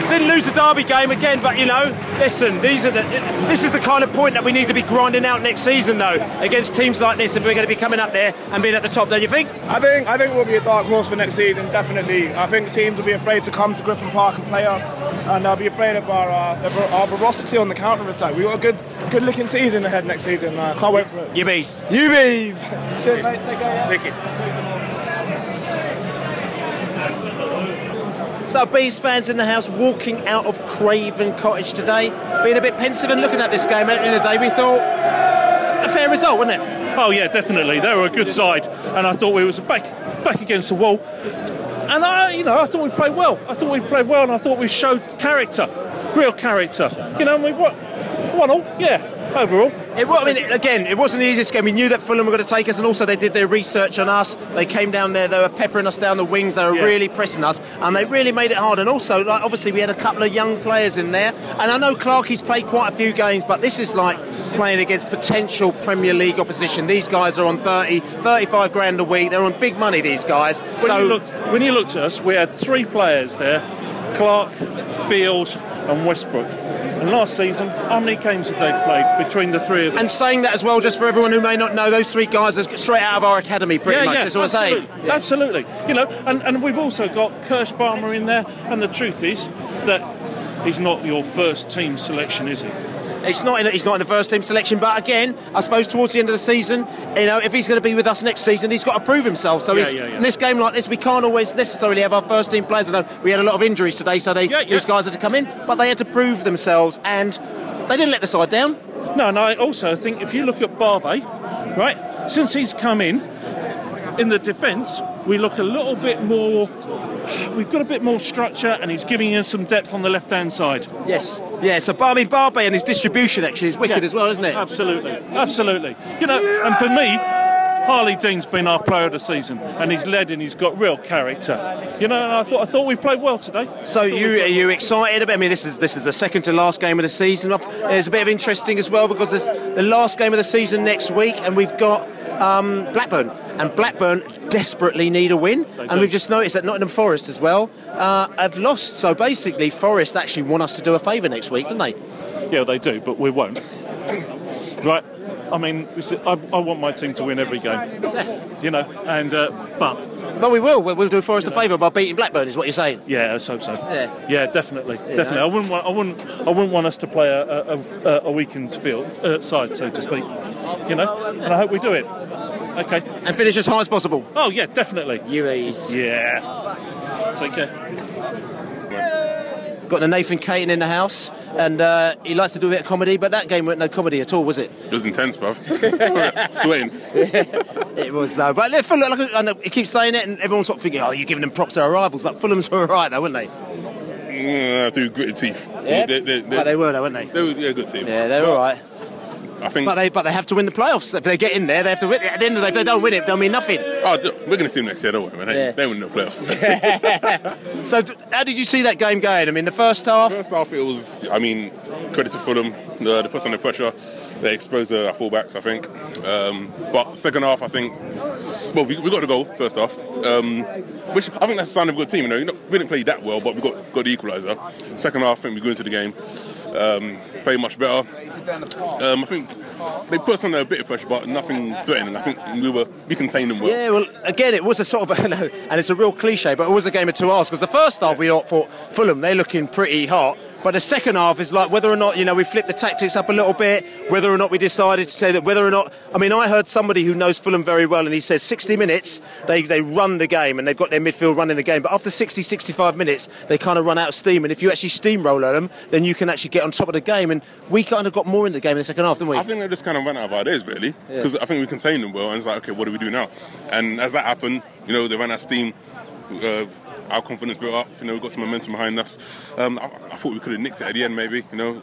Didn't 0.09 0.27
lose 0.27 0.43
the 0.43 0.51
derby 0.51 0.83
game 0.83 1.11
again, 1.11 1.39
but 1.39 1.59
you 1.59 1.67
know, 1.67 1.95
listen, 2.17 2.59
these 2.61 2.83
are 2.83 2.89
the, 2.89 3.03
this 3.47 3.63
is 3.63 3.71
the 3.71 3.79
kind 3.79 4.03
of 4.03 4.11
point 4.11 4.33
that 4.33 4.43
we 4.43 4.51
need 4.51 4.67
to 4.67 4.73
be 4.73 4.81
grinding 4.81 5.23
out 5.23 5.43
next 5.43 5.61
season, 5.61 5.99
though, 5.99 6.17
against 6.39 6.73
teams 6.73 6.99
like 6.99 7.17
this 7.17 7.35
if 7.35 7.43
we're 7.43 7.53
going 7.53 7.67
to 7.67 7.73
be 7.73 7.79
coming 7.79 7.99
up 7.99 8.11
there 8.11 8.33
and 8.49 8.63
being 8.63 8.73
at 8.73 8.81
the 8.81 8.89
top. 8.89 9.09
Don't 9.09 9.21
you 9.21 9.27
think? 9.27 9.47
I 9.69 9.79
think 9.79 10.07
I 10.07 10.17
think 10.17 10.33
we'll 10.33 10.45
be 10.45 10.55
a 10.55 10.63
dark 10.63 10.87
horse 10.87 11.07
for 11.07 11.15
next 11.15 11.35
season, 11.35 11.67
definitely. 11.67 12.33
I 12.33 12.47
think 12.47 12.71
teams 12.71 12.97
will 12.97 13.05
be 13.05 13.11
afraid 13.11 13.43
to 13.43 13.51
come 13.51 13.75
to 13.75 13.83
Griffin 13.83 14.09
Park 14.09 14.35
and 14.39 14.47
play 14.47 14.65
us, 14.65 14.81
and 15.29 15.47
I'll 15.47 15.55
be 15.55 15.67
afraid 15.67 15.95
of 15.95 16.09
our 16.09 16.29
uh, 16.29 16.93
our 16.93 17.07
ferocity 17.07 17.57
on 17.57 17.67
the 17.69 17.75
counter 17.75 18.09
attack. 18.09 18.35
We've 18.35 18.45
got 18.45 18.57
a 18.57 18.61
good 18.61 18.77
good 19.11 19.23
looking 19.23 19.47
season 19.47 19.85
ahead 19.85 20.05
next 20.05 20.23
season. 20.23 20.57
Uh, 20.57 20.75
can't 20.77 20.93
wait 20.93 21.07
for 21.07 21.19
it. 21.19 21.35
You 21.35 21.45
bees. 21.45 21.83
You 21.89 22.09
bees. 22.09 22.61
Cheers, 23.03 23.23
mate. 23.23 23.43
Take 23.43 23.59
care. 23.59 23.87
Thank 23.87 24.05
you. 24.05 24.13
So, 28.47 28.65
Bees 28.65 28.97
fans 28.97 29.29
in 29.29 29.37
the 29.37 29.45
house 29.45 29.69
walking 29.69 30.25
out 30.25 30.47
of 30.47 30.59
Craven 30.65 31.37
Cottage 31.37 31.73
today, 31.73 32.09
being 32.43 32.57
a 32.57 32.61
bit 32.61 32.77
pensive 32.77 33.11
and 33.11 33.21
looking 33.21 33.39
at 33.39 33.51
this 33.51 33.67
game. 33.67 33.87
At 33.91 33.99
the 33.99 34.07
end 34.07 34.15
of 34.15 34.23
the 34.23 34.29
day, 34.29 34.39
we 34.39 34.49
thought 34.49 34.81
a 35.85 35.89
fair 35.89 36.09
result, 36.09 36.39
wasn't 36.39 36.59
it? 36.59 36.95
Oh 36.97 37.11
yeah, 37.11 37.27
definitely. 37.27 37.79
They 37.79 37.93
were 37.95 38.07
a 38.07 38.09
good 38.09 38.29
side, 38.29 38.65
and 38.65 39.05
I 39.05 39.13
thought 39.13 39.35
we 39.35 39.43
was 39.43 39.59
back 39.59 39.83
back 40.23 40.41
against 40.41 40.69
the 40.69 40.75
wall. 40.75 40.97
And 41.89 42.05
I, 42.05 42.31
you 42.33 42.43
know, 42.43 42.57
I 42.57 42.65
thought 42.65 42.83
we 42.83 42.89
played 42.89 43.15
well. 43.15 43.39
I 43.47 43.53
thought 43.53 43.71
we 43.71 43.79
played 43.79 44.07
well, 44.07 44.23
and 44.23 44.31
I 44.31 44.37
thought 44.37 44.57
we 44.59 44.67
showed 44.67 45.01
character, 45.19 45.67
real 46.15 46.31
character. 46.31 46.89
You 47.19 47.25
know, 47.25 47.37
we 47.37 47.51
what 47.51 47.73
one 48.35 48.51
all, 48.51 48.61
yeah. 48.79 49.15
Overall, 49.35 49.71
it 49.95 50.07
was. 50.07 50.25
I 50.25 50.33
mean, 50.33 50.51
again, 50.51 50.87
it 50.87 50.97
wasn't 50.97 51.19
the 51.19 51.27
easiest 51.27 51.53
game. 51.53 51.65
We 51.65 51.71
knew 51.71 51.87
that 51.89 52.01
Fulham 52.01 52.25
were 52.25 52.31
going 52.31 52.43
to 52.43 52.49
take 52.49 52.67
us, 52.67 52.77
and 52.79 52.87
also 52.87 53.05
they 53.05 53.15
did 53.15 53.33
their 53.33 53.45
research 53.47 53.99
on 53.99 54.09
us. 54.09 54.33
They 54.53 54.65
came 54.65 54.89
down 54.89 55.13
there, 55.13 55.27
they 55.27 55.37
were 55.37 55.49
peppering 55.49 55.85
us 55.85 55.99
down 55.99 56.17
the 56.17 56.25
wings, 56.25 56.55
they 56.55 56.65
were 56.65 56.73
Yeah. 56.75 56.83
really 56.83 57.09
pressing 57.09 57.43
us, 57.43 57.61
and 57.79 57.95
they 57.95 58.05
really 58.05 58.31
made 58.31 58.49
it 58.49 58.57
hard. 58.57 58.79
And 58.79 58.89
also, 58.89 59.23
like 59.23 59.43
obviously, 59.43 59.71
we 59.71 59.81
had 59.81 59.91
a 59.91 59.95
couple 59.95 60.23
of 60.23 60.33
young 60.33 60.59
players 60.61 60.97
in 60.97 61.11
there, 61.11 61.31
and 61.59 61.71
I 61.71 61.77
know 61.77 61.93
Clarkie's 61.93 62.41
played 62.41 62.65
quite 62.65 62.91
a 62.91 62.95
few 62.95 63.13
games, 63.13 63.43
but 63.47 63.61
this 63.61 63.77
is 63.77 63.93
like 63.93 64.17
playing 64.59 64.81
against 64.81 65.09
potential 65.09 65.71
Premier 65.71 66.13
League 66.13 66.37
opposition. 66.37 66.85
These 66.85 67.07
guys 67.07 67.39
are 67.39 67.45
on 67.45 67.59
30, 67.59 68.01
35 68.01 68.73
grand 68.73 68.99
a 68.99 69.05
week. 69.05 69.29
They're 69.29 69.41
on 69.41 69.57
big 69.57 69.77
money. 69.77 70.01
These 70.01 70.25
guys. 70.25 70.59
when 70.59 70.87
so 70.87 70.97
you 70.97 71.07
looked 71.07 71.29
when 71.53 71.61
you 71.61 71.71
looked 71.71 71.91
at 71.91 72.03
us, 72.03 72.19
we 72.19 72.33
had 72.33 72.51
three 72.51 72.83
players 72.83 73.37
there: 73.37 73.61
Clarke, 74.17 74.51
Field, 75.07 75.47
and 75.87 76.05
Westbrooke. 76.05 76.51
And 76.99 77.09
last 77.09 77.37
season, 77.37 77.69
how 77.69 78.01
many 78.01 78.21
games 78.21 78.49
have 78.49 78.59
they 78.59 78.83
played 78.83 79.25
between 79.25 79.51
the 79.51 79.61
three 79.61 79.87
of 79.87 79.93
them? 79.93 79.99
And 80.01 80.11
saying 80.11 80.41
that 80.41 80.53
as 80.53 80.65
well, 80.65 80.81
just 80.81 80.99
for 80.99 81.07
everyone 81.07 81.31
who 81.31 81.39
may 81.39 81.55
not 81.55 81.73
know, 81.73 81.89
those 81.89 82.11
three 82.11 82.25
guys 82.25 82.57
are 82.57 82.77
straight 82.77 83.01
out 83.01 83.15
of 83.15 83.23
our 83.23 83.37
academy, 83.37 83.79
pretty 83.79 83.99
yeah, 83.99 84.05
much. 84.05 84.15
yeah, 84.15 84.23
That's 84.25 84.35
what 84.35 84.43
I'm 84.43 84.49
saying. 84.49 84.87
absolutely, 85.09 85.61
absolutely. 85.61 85.87
You 85.87 85.93
know, 85.93 86.07
and, 86.27 86.43
and 86.43 86.61
we've 86.61 86.77
also 86.77 87.07
got 87.07 87.31
Kerschbaumer 87.43 88.13
in 88.13 88.25
there, 88.25 88.43
and 88.65 88.81
the 88.81 88.89
truth 88.89 89.23
is 89.23 89.47
that 89.87 90.01
he's 90.65 90.79
not 90.79 91.05
your 91.05 91.23
first 91.23 91.69
team 91.69 91.97
selection, 91.97 92.49
is 92.49 92.63
he? 92.63 92.69
He's 93.25 93.43
not 93.43 93.59
in. 93.59 93.71
He's 93.71 93.85
not 93.85 93.95
in 93.95 93.99
the 93.99 94.05
first 94.05 94.29
team 94.29 94.41
selection, 94.43 94.79
but 94.79 94.97
again, 94.97 95.35
I 95.53 95.61
suppose 95.61 95.87
towards 95.87 96.13
the 96.13 96.19
end 96.19 96.29
of 96.29 96.33
the 96.33 96.39
season, 96.39 96.87
you 97.15 97.25
know, 97.25 97.39
if 97.39 97.51
he's 97.51 97.67
going 97.67 97.77
to 97.77 97.87
be 97.87 97.93
with 97.93 98.07
us 98.07 98.23
next 98.23 98.41
season, 98.41 98.71
he's 98.71 98.83
got 98.83 98.97
to 98.99 99.03
prove 99.03 99.25
himself. 99.25 99.61
So 99.61 99.73
Yeah, 99.73 99.85
he's, 99.85 99.93
yeah, 99.93 100.07
yeah. 100.07 100.17
in 100.17 100.23
this 100.23 100.37
game 100.37 100.59
like 100.59 100.73
this, 100.73 100.87
we 100.87 100.97
can't 100.97 101.25
always 101.25 101.53
necessarily 101.53 102.01
have 102.01 102.13
our 102.13 102.21
first 102.21 102.51
team 102.51 102.65
players. 102.65 102.89
I 102.91 103.01
know 103.01 103.07
we 103.23 103.31
had 103.31 103.39
a 103.39 103.43
lot 103.43 103.55
of 103.55 103.61
injuries 103.63 103.97
today, 103.97 104.19
so 104.19 104.33
they, 104.33 104.47
these 104.47 104.85
guys 104.85 105.05
had 105.05 105.13
to 105.13 105.19
come 105.19 105.35
in, 105.35 105.45
but 105.67 105.75
they 105.75 105.89
had 105.89 105.97
to 105.99 106.05
prove 106.05 106.43
themselves, 106.43 106.99
and 107.03 107.33
they 107.89 107.97
didn't 107.97 108.11
let 108.11 108.21
the 108.21 108.27
side 108.27 108.49
down. 108.49 108.77
No, 109.15 109.27
and 109.27 109.37
I 109.39 109.55
also 109.55 109.95
think 109.95 110.21
if 110.21 110.33
you 110.33 110.45
look 110.45 110.61
at 110.61 110.77
Barbet, 110.77 111.23
right, 111.77 112.29
since 112.29 112.53
he's 112.53 112.73
come 112.73 113.01
in, 113.01 113.21
in 114.19 114.29
the 114.29 114.39
defence, 114.39 114.99
we 115.29 115.37
look 115.37 115.57
a 115.59 115.63
little 115.63 115.95
bit 115.95 116.21
more. 116.23 116.67
We've 117.55 117.69
got 117.69 117.81
a 117.81 117.85
bit 117.85 118.01
more 118.01 118.19
structure, 118.19 118.77
and 118.81 118.89
he's 118.89 119.05
giving 119.05 119.35
us 119.35 119.47
some 119.47 119.63
depth 119.63 119.93
on 119.93 120.01
the 120.01 120.09
left-hand 120.09 120.51
side. 120.51 120.87
Yes, 121.05 121.41
yeah. 121.61 121.77
So 121.79 121.95
I 121.99 122.13
mean, 122.15 122.27
Barbet 122.27 122.63
and 122.65 122.73
his 122.73 122.83
distribution 122.83 123.43
actually 123.45 123.67
is 123.69 123.77
wicked 123.77 123.99
Yeah. 123.99 124.05
as 124.05 124.13
well, 124.13 124.25
isn't 124.31 124.43
it? 124.43 124.55
Absolutely, 124.55 125.11
absolutely. 125.31 125.95
You 126.19 126.27
know, 126.27 126.39
and 126.65 126.75
for 126.77 126.89
me, 126.89 127.15
Harley 127.85 128.15
Dean's 128.15 128.45
been 128.45 128.67
our 128.67 128.81
player 128.81 129.05
of 129.05 129.11
the 129.13 129.19
season, 129.19 129.59
and 129.59 129.91
he's 129.91 130.05
led 130.07 130.31
and 130.31 130.41
he's 130.41 130.55
got 130.55 130.77
real 130.79 130.97
character. 130.97 131.55
You 131.99 132.07
know, 132.07 132.21
and 132.23 132.31
I 132.33 132.43
thought 132.43 132.61
I 132.61 132.65
thought 132.65 132.87
we 132.87 132.95
played 132.95 133.21
well 133.21 133.37
today. 133.37 133.67
So 133.83 134.01
you 134.03 134.41
are 134.41 134.47
you 134.47 134.69
excited 134.69 135.21
about? 135.21 135.33
I 135.33 135.37
mean, 135.37 135.49
this 135.51 135.65
is 135.65 135.77
this 135.77 135.95
is 135.95 136.05
the 136.05 136.13
second 136.13 136.41
to 136.43 136.53
last 136.53 136.79
game 136.81 136.97
of 136.99 137.03
the 137.03 137.09
season. 137.09 137.51
There's 137.81 138.07
a 138.07 138.11
bit 138.11 138.23
of 138.23 138.27
interesting 138.27 138.79
as 138.79 138.89
well 138.89 139.07
because 139.07 139.29
there's 139.31 139.45
the 139.75 139.83
last 139.83 140.17
game 140.17 140.33
of 140.33 140.37
the 140.37 140.43
season 140.43 140.83
next 140.83 141.11
week, 141.11 141.35
and 141.41 141.55
we've 141.55 141.75
got 141.77 142.07
um, 142.41 142.85
Blackburn, 142.93 143.29
and 143.59 143.75
Blackburn 143.75 144.23
desperately 144.49 145.09
need 145.09 145.31
a 145.31 145.37
win, 145.37 145.65
and 145.77 145.99
we've 146.01 146.09
just 146.09 146.29
noticed 146.29 146.55
that 146.55 146.65
Nottingham 146.65 146.89
Forest 146.89 147.29
as 147.29 147.39
well 147.39 147.69
uh, 147.89 148.27
have 148.37 148.57
lost. 148.57 148.93
So 148.95 149.13
basically, 149.13 149.69
Forest 149.69 150.15
actually 150.15 150.43
want 150.43 150.63
us 150.63 150.75
to 150.77 150.81
do 150.81 150.95
a 150.95 150.99
favour 150.99 151.29
next 151.29 151.51
week, 151.51 151.67
don't 151.67 151.77
they? 151.77 151.93
Yeah, 152.51 152.63
they 152.63 152.79
do, 152.79 152.99
but 153.01 153.19
we 153.19 153.29
won't. 153.29 153.59
Right? 154.83 155.03
I 155.51 155.57
mean, 155.57 155.87
is- 155.97 156.13
I, 156.13 156.31
I 156.53 156.59
want 156.59 156.79
my 156.79 156.91
team 156.91 157.13
to 157.15 157.23
win 157.25 157.39
every 157.39 157.59
game. 157.59 158.03
You 158.59 158.71
know, 158.71 158.81
and 159.07 159.33
uh, 159.33 159.51
but 159.79 160.41
But 160.41 160.51
we 160.51 160.59
will. 160.59 160.83
We'll, 160.83 161.07
do 161.07 161.21
Forest 161.21 161.47
a 161.47 161.51
favour 161.51 161.77
by 161.77 161.87
beating 161.87 162.17
Blackburn, 162.17 162.49
is 162.49 162.57
what 162.57 162.65
you're 162.67 162.73
saying. 162.73 163.01
yeah, 163.07 163.31
let's 163.31 163.47
hope 163.47 163.63
so. 163.63 163.71
Yeah. 163.71 164.11
Yeah, 164.27 164.47
definitely, 164.47 164.97
definitely. 164.97 165.39
I 165.39 165.45
wouldn't 165.45 165.69
want, 165.71 165.85
I 165.85 165.89
wouldn't, 165.89 166.19
I 166.45 166.49
wouldn't 166.49 166.73
want 166.73 166.85
us 166.85 166.97
to 166.97 167.07
play 167.07 167.29
a, 167.29 167.43
a, 167.47 167.77
a, 168.03 168.21
a 168.25 168.31
weakened 168.33 168.73
field 168.73 169.05
uh, 169.23 169.39
side, 169.39 169.77
so 169.77 169.89
to 169.89 170.01
speak. 170.01 170.25
You 170.89 170.95
know, 170.95 171.25
and 171.27 171.45
I 171.53 171.55
hope 171.55 171.71
we 171.71 171.79
do 171.79 171.93
it. 171.93 172.05
Okay. 172.79 173.01
And 173.25 173.35
finish 173.37 173.57
as 173.57 173.65
high 173.65 173.79
as 173.81 173.87
possible. 173.89 174.25
Oh 174.35 174.49
yeah, 174.49 174.65
definitely. 174.65 175.19
UAEs. 175.19 175.93
Yeah. 175.95 177.35
Take 177.35 177.53
care. 177.53 177.67
Got 179.89 180.01
the 180.01 180.07
Nathan 180.07 180.37
Caton 180.37 180.69
in 180.69 180.77
the 180.77 180.87
house, 180.87 181.31
and 181.57 181.81
uh, 181.81 182.15
he 182.23 182.35
likes 182.35 182.53
to 182.53 182.59
do 182.59 182.67
a 182.67 182.69
bit 182.69 182.81
of 182.81 182.85
comedy, 182.85 183.17
but 183.17 183.31
that 183.31 183.47
game 183.47 183.65
weren't 183.65 183.79
no 183.79 183.87
comedy 183.89 184.21
at 184.21 184.33
all, 184.33 184.43
was 184.45 184.59
it? 184.59 184.71
It 184.85 184.91
was 184.91 185.03
intense, 185.03 185.35
bruv. 185.35 185.57
Sweating. 186.53 186.91
It 187.99 188.13
was 188.13 188.35
though, 188.37 188.53
but 188.53 188.71
they're 188.71 188.81
Fulham. 188.83 189.09
Like, 189.19 189.29
I 189.35 189.41
know, 189.41 189.55
he 189.55 189.69
keeps 189.69 189.89
saying 189.89 190.15
it, 190.15 190.25
and 190.25 190.39
everyone's 190.39 190.67
sort 190.67 190.77
of 190.77 190.83
thinking, 190.83 191.01
"Oh, 191.01 191.11
you're 191.11 191.25
giving 191.25 191.41
them 191.41 191.51
props 191.51 191.73
to 191.73 191.81
our 191.81 191.91
rivals," 191.91 192.23
but 192.23 192.39
Fulham's 192.39 192.71
were 192.71 192.81
all 192.81 192.87
right 192.87 193.09
though, 193.09 193.21
weren't 193.21 193.33
they? 193.33 193.47
Mm, 193.47 194.93
through 194.93 195.09
gritted 195.09 195.35
teeth. 195.35 195.67
Yeah? 195.83 196.05
They, 196.05 196.19
they, 196.21 196.41
But 196.41 196.63
they 196.63 196.77
were 196.77 196.93
though, 196.93 197.01
weren't 197.01 197.15
they? 197.15 197.25
They 197.25 197.41
were 197.41 197.49
yeah, 197.49 197.69
a 197.69 197.73
good 197.73 197.89
team. 197.89 198.07
Yeah, 198.07 198.27
they're 198.27 198.45
all 198.45 198.57
right. 198.57 198.77
I 199.61 199.69
think. 199.69 199.85
But 199.85 199.95
they, 199.95 200.09
but 200.09 200.23
they 200.23 200.31
have 200.31 200.45
to 200.47 200.55
win 200.55 200.65
the 200.65 200.71
playoffs. 200.71 201.13
If 201.13 201.23
they 201.23 201.37
get 201.37 201.51
in 201.51 201.67
there, 201.67 201.83
they 201.83 201.89
have 201.91 201.99
to 202.01 202.07
win. 202.07 202.21
At 202.21 202.39
the 202.39 202.45
end 202.45 202.55
of 202.55 202.61
the 202.61 202.67
day, 202.67 202.69
if 202.69 202.75
they 202.75 202.83
don't 202.83 203.01
win 203.01 203.13
it, 203.13 203.23
it 203.23 203.27
don't 203.27 203.39
mean 203.39 203.51
nothing. 203.51 203.79
Oh, 203.81 204.17
we're 204.47 204.57
going 204.57 204.59
to 204.59 204.69
see 204.69 204.79
them 204.79 204.87
next 204.87 205.03
year, 205.03 205.11
don't 205.11 205.31
we, 205.31 205.37
man? 205.37 205.47
They, 205.47 205.65
Yeah. 205.65 205.71
they 205.71 205.87
win 205.87 205.99
the 205.99 206.07
playoffs. 206.07 206.39
So, 207.85 208.03
how 208.31 208.43
did 208.43 208.57
you 208.57 208.65
see 208.65 208.83
that 208.83 208.97
game 208.99 209.19
going? 209.19 209.47
I 209.47 209.51
mean, 209.51 209.65
the 209.65 209.71
first 209.71 210.05
half. 210.05 210.31
First 210.31 210.49
half, 210.51 210.71
it 210.73 210.81
was, 210.81 211.27
I 211.29 211.39
mean, 211.39 211.71
credit 212.13 212.31
to 212.33 212.39
Fulham. 212.39 212.71
The, 212.99 213.21
they 213.23 213.27
put 213.27 213.35
us 213.41 213.45
under 213.45 213.57
pressure. 213.57 213.91
They 214.41 214.53
exposed 214.53 214.91
our 214.93 215.13
fullbacks, 215.13 215.55
I 215.55 215.61
think. 215.61 215.87
Um, 216.25 216.71
but 216.93 217.15
second 217.17 217.43
half, 217.43 217.61
I 217.61 217.67
think, 217.67 217.93
well, 218.75 218.85
we, 218.85 218.97
we 218.99 219.09
got 219.09 219.21
the 219.21 219.27
goal 219.27 219.45
first 219.57 219.75
half, 219.75 219.97
um, 220.25 220.63
which 221.13 221.29
I 221.31 221.45
think 221.47 221.57
that's 221.57 221.69
a 221.69 221.73
sign 221.73 221.89
of 221.89 221.95
a 221.95 221.97
good 221.97 222.09
team. 222.09 222.23
You 222.23 222.27
know, 222.29 222.35
You 222.37 222.45
know, 222.45 222.53
we 222.69 222.77
didn't 222.77 222.89
play 222.89 223.03
that 223.03 223.23
well, 223.23 223.41
but 223.41 223.55
we 223.55 223.61
got 223.61 223.75
got 223.93 224.05
the 224.05 224.15
equaliser. 224.15 224.99
Second 224.99 225.21
half, 225.21 225.39
I 225.39 225.41
think 225.43 225.55
we 225.55 225.61
grew 225.61 225.71
into 225.71 225.83
the 225.83 225.89
game, 225.89 226.13
um, 226.77 227.17
played 227.43 227.59
much 227.59 227.77
better. 227.77 228.07
Um, 229.01 229.23
I 229.23 229.25
think 229.25 229.49
they 230.09 230.17
put 230.17 230.35
us 230.35 230.43
under 230.43 230.59
a 230.59 230.65
bit 230.65 230.79
of 230.81 230.87
pressure, 230.87 231.07
but 231.07 231.27
nothing 231.27 231.75
threatening. 231.85 232.15
I 232.15 232.21
think 232.21 232.37
we 232.61 232.69
were 232.69 232.85
we 233.07 233.15
contained 233.15 233.51
them 233.51 233.59
well. 233.59 233.69
Yeah, 233.69 233.89
well, 233.89 234.05
again, 234.23 234.53
it 234.53 234.63
was 234.63 234.79
a 234.79 234.85
sort 234.85 235.09
of, 235.09 235.19
and 235.19 235.79
it's 235.79 235.89
a 235.89 235.95
real 235.95 236.11
cliche, 236.11 236.55
but 236.55 236.69
it 236.69 236.73
was 236.73 236.85
a 236.85 236.91
game 236.91 237.09
of 237.09 237.15
two 237.15 237.29
halves 237.29 237.49
because 237.49 237.61
the 237.61 237.67
first 237.67 238.01
half 238.01 238.17
we 238.17 238.27
thought 238.29 238.69
Fulham 238.91 239.21
they're 239.21 239.35
looking 239.35 239.67
pretty 239.67 240.05
hot, 240.05 240.37
but 240.63 240.71
the 240.71 240.79
second 240.79 241.15
half 241.15 241.39
is 241.39 241.51
like 241.51 241.71
whether 241.71 241.89
or 241.89 241.95
not 241.95 242.17
you 242.17 242.25
know 242.25 242.35
we 242.35 242.43
flipped 242.43 242.67
the 242.67 242.73
tactics 242.73 243.15
up 243.15 243.29
a 243.29 243.33
little 243.33 243.53
bit, 243.53 243.85
whether 244.09 244.31
or 244.31 244.37
not 244.37 244.51
we 244.51 244.57
decided 244.57 245.07
to 245.07 245.13
say 245.17 245.31
that 245.31 245.43
whether 245.43 245.65
or 245.65 245.71
not. 245.71 245.93
I 246.13 246.17
mean, 246.17 246.31
I 246.31 246.47
heard 246.47 246.67
somebody 246.67 247.03
who 247.03 247.13
knows 247.13 247.37
Fulham 247.39 247.63
very 247.63 247.85
well, 247.85 248.05
and 248.05 248.13
he 248.13 248.19
said 248.19 248.41
60 248.41 248.77
minutes 248.77 249.21
they 249.47 249.61
they 249.61 249.81
run 249.81 250.17
the 250.17 250.27
game 250.27 250.59
and 250.59 250.67
they've 250.67 250.75
got 250.75 250.89
their 250.89 250.99
midfield 251.01 251.35
running 251.35 251.55
the 251.55 251.63
game, 251.63 251.81
but 251.81 251.91
after 251.91 252.09
60, 252.09 252.41
65 252.41 252.95
minutes 252.97 253.29
they 253.47 253.57
kind 253.57 253.79
of 253.79 253.85
run 253.85 253.97
out 253.97 254.09
of 254.09 254.15
steam, 254.15 254.43
and 254.45 254.51
if 254.51 254.61
you 254.61 254.69
actually 254.71 254.89
steamroll 254.89 255.47
at 255.47 255.53
them, 255.53 255.69
then 255.91 256.03
you 256.03 256.15
can 256.15 256.29
actually 256.29 256.49
get 256.49 256.63
on 256.63 256.71
top 256.71 256.87
of 256.87 256.93
the 256.93 257.01
game, 257.01 257.31
and 257.31 257.41
we 257.69 257.83
kind 257.83 258.07
of 258.07 258.13
got 258.13 258.25
more 258.25 258.45
in 258.47 258.53
the 258.53 258.59
game 258.59 258.71
in 258.71 258.77
the 258.77 258.83
second 258.83 259.05
half, 259.05 259.17
didn't 259.19 259.29
we? 259.29 259.37
I 259.37 259.43
think 259.43 259.59
they 259.59 259.67
just 259.67 259.83
kind 259.85 259.97
of 259.97 260.05
ran 260.05 260.17
out 260.17 260.25
of 260.25 260.33
ideas, 260.33 260.65
really, 260.65 260.93
because 261.07 261.35
I 261.35 261.45
think 261.45 261.61
we 261.61 261.67
contained 261.67 262.03
them 262.03 262.11
well, 262.13 262.29
and 262.29 262.37
it's 262.37 262.45
like, 262.45 262.57
okay, 262.57 262.71
what 262.71 262.85
do 262.85 262.91
we 262.91 262.97
do 262.97 263.09
now? 263.09 263.29
And 263.71 263.99
as 264.01 264.11
that 264.13 264.25
happened, 264.25 264.61
you 264.87 264.93
know, 264.93 265.07
they 265.07 265.15
ran 265.15 265.31
out 265.31 265.35
of 265.35 265.41
steam. 265.41 265.73
Uh, 266.31 266.65
our 267.09 267.21
confidence 267.21 267.59
built 267.59 267.73
up. 267.73 267.87
You 267.99 268.07
know, 268.07 268.13
we 268.13 268.19
got 268.19 268.31
some 268.31 268.41
momentum 268.41 268.73
behind 268.73 268.99
us. 268.99 269.53
Um, 269.57 269.79
I, 269.79 269.85
I 270.11 270.15
thought 270.15 270.33
we 270.33 270.39
could 270.39 270.53
have 270.53 270.61
nicked 270.61 270.81
it 270.81 270.87
at 270.87 270.93
the 270.93 271.03
end, 271.03 271.15
maybe. 271.15 271.43
You 271.51 271.57
know, 271.57 271.81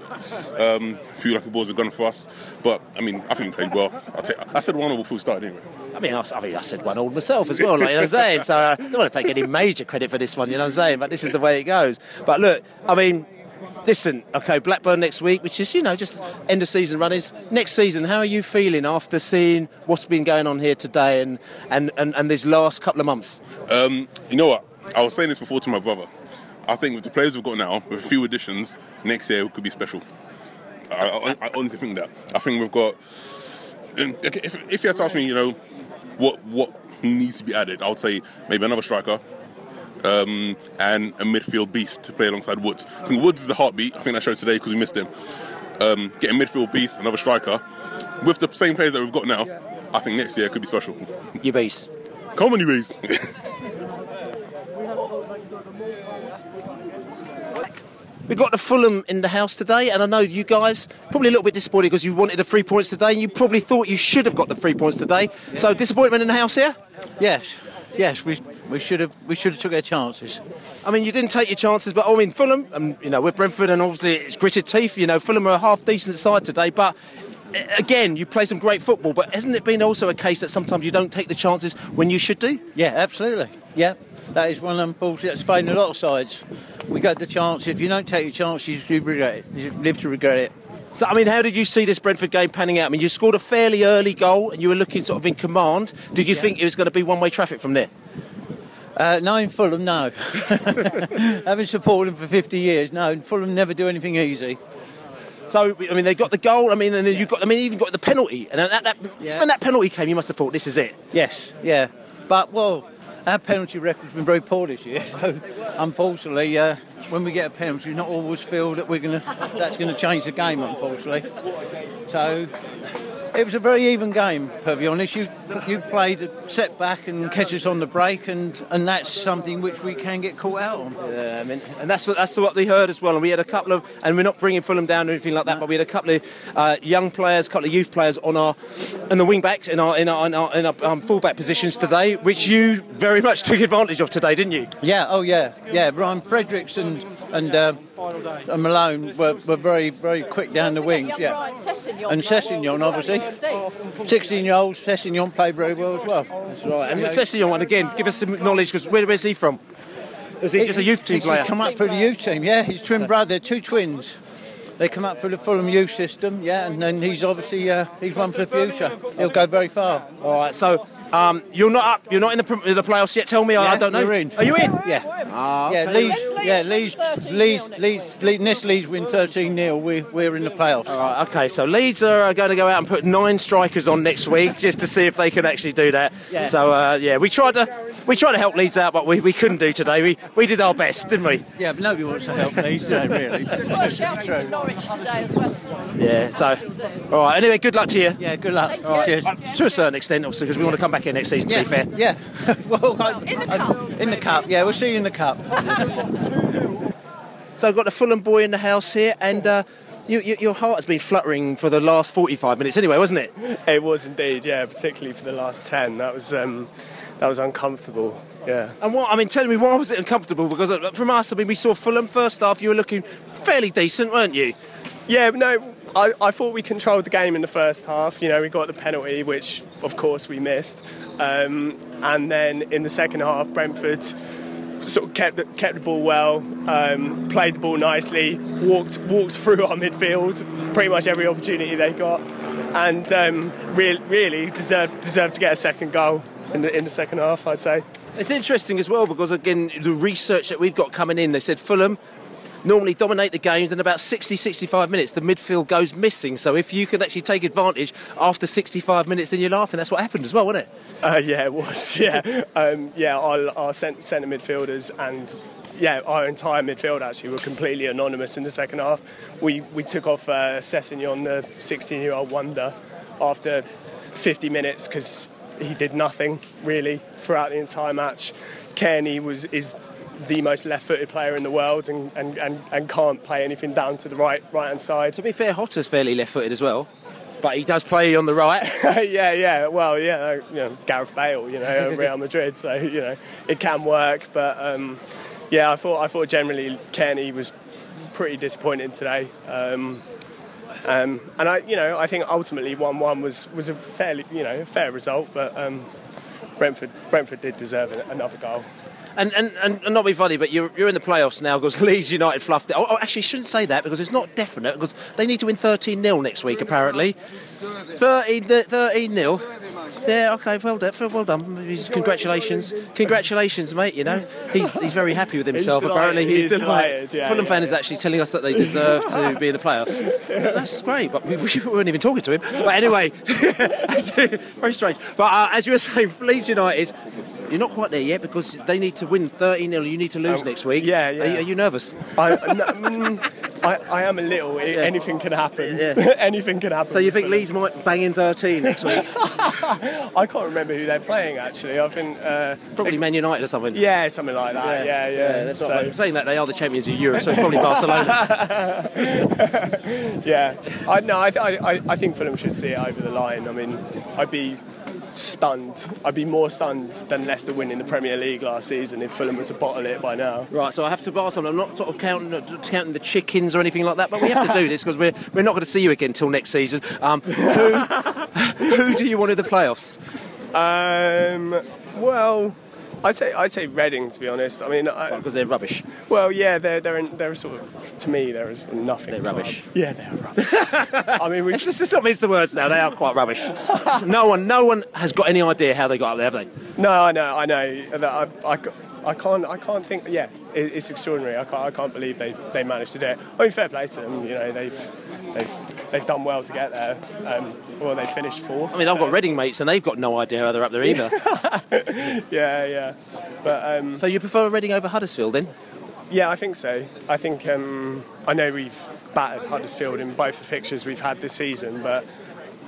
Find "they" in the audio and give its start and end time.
106.04-106.14, 132.54-132.66, 164.78-164.90, 185.16-185.30, 192.90-193.08, 241.74-241.94, 251.32-251.40, 315.16-315.26, 328.42-328.52, 338.66-338.78, 356.26-356.36, 392.68-392.78, 395.88-395.98, 396.76-396.82, 402.18-402.32, 402.52-402.62, 407.94-408.06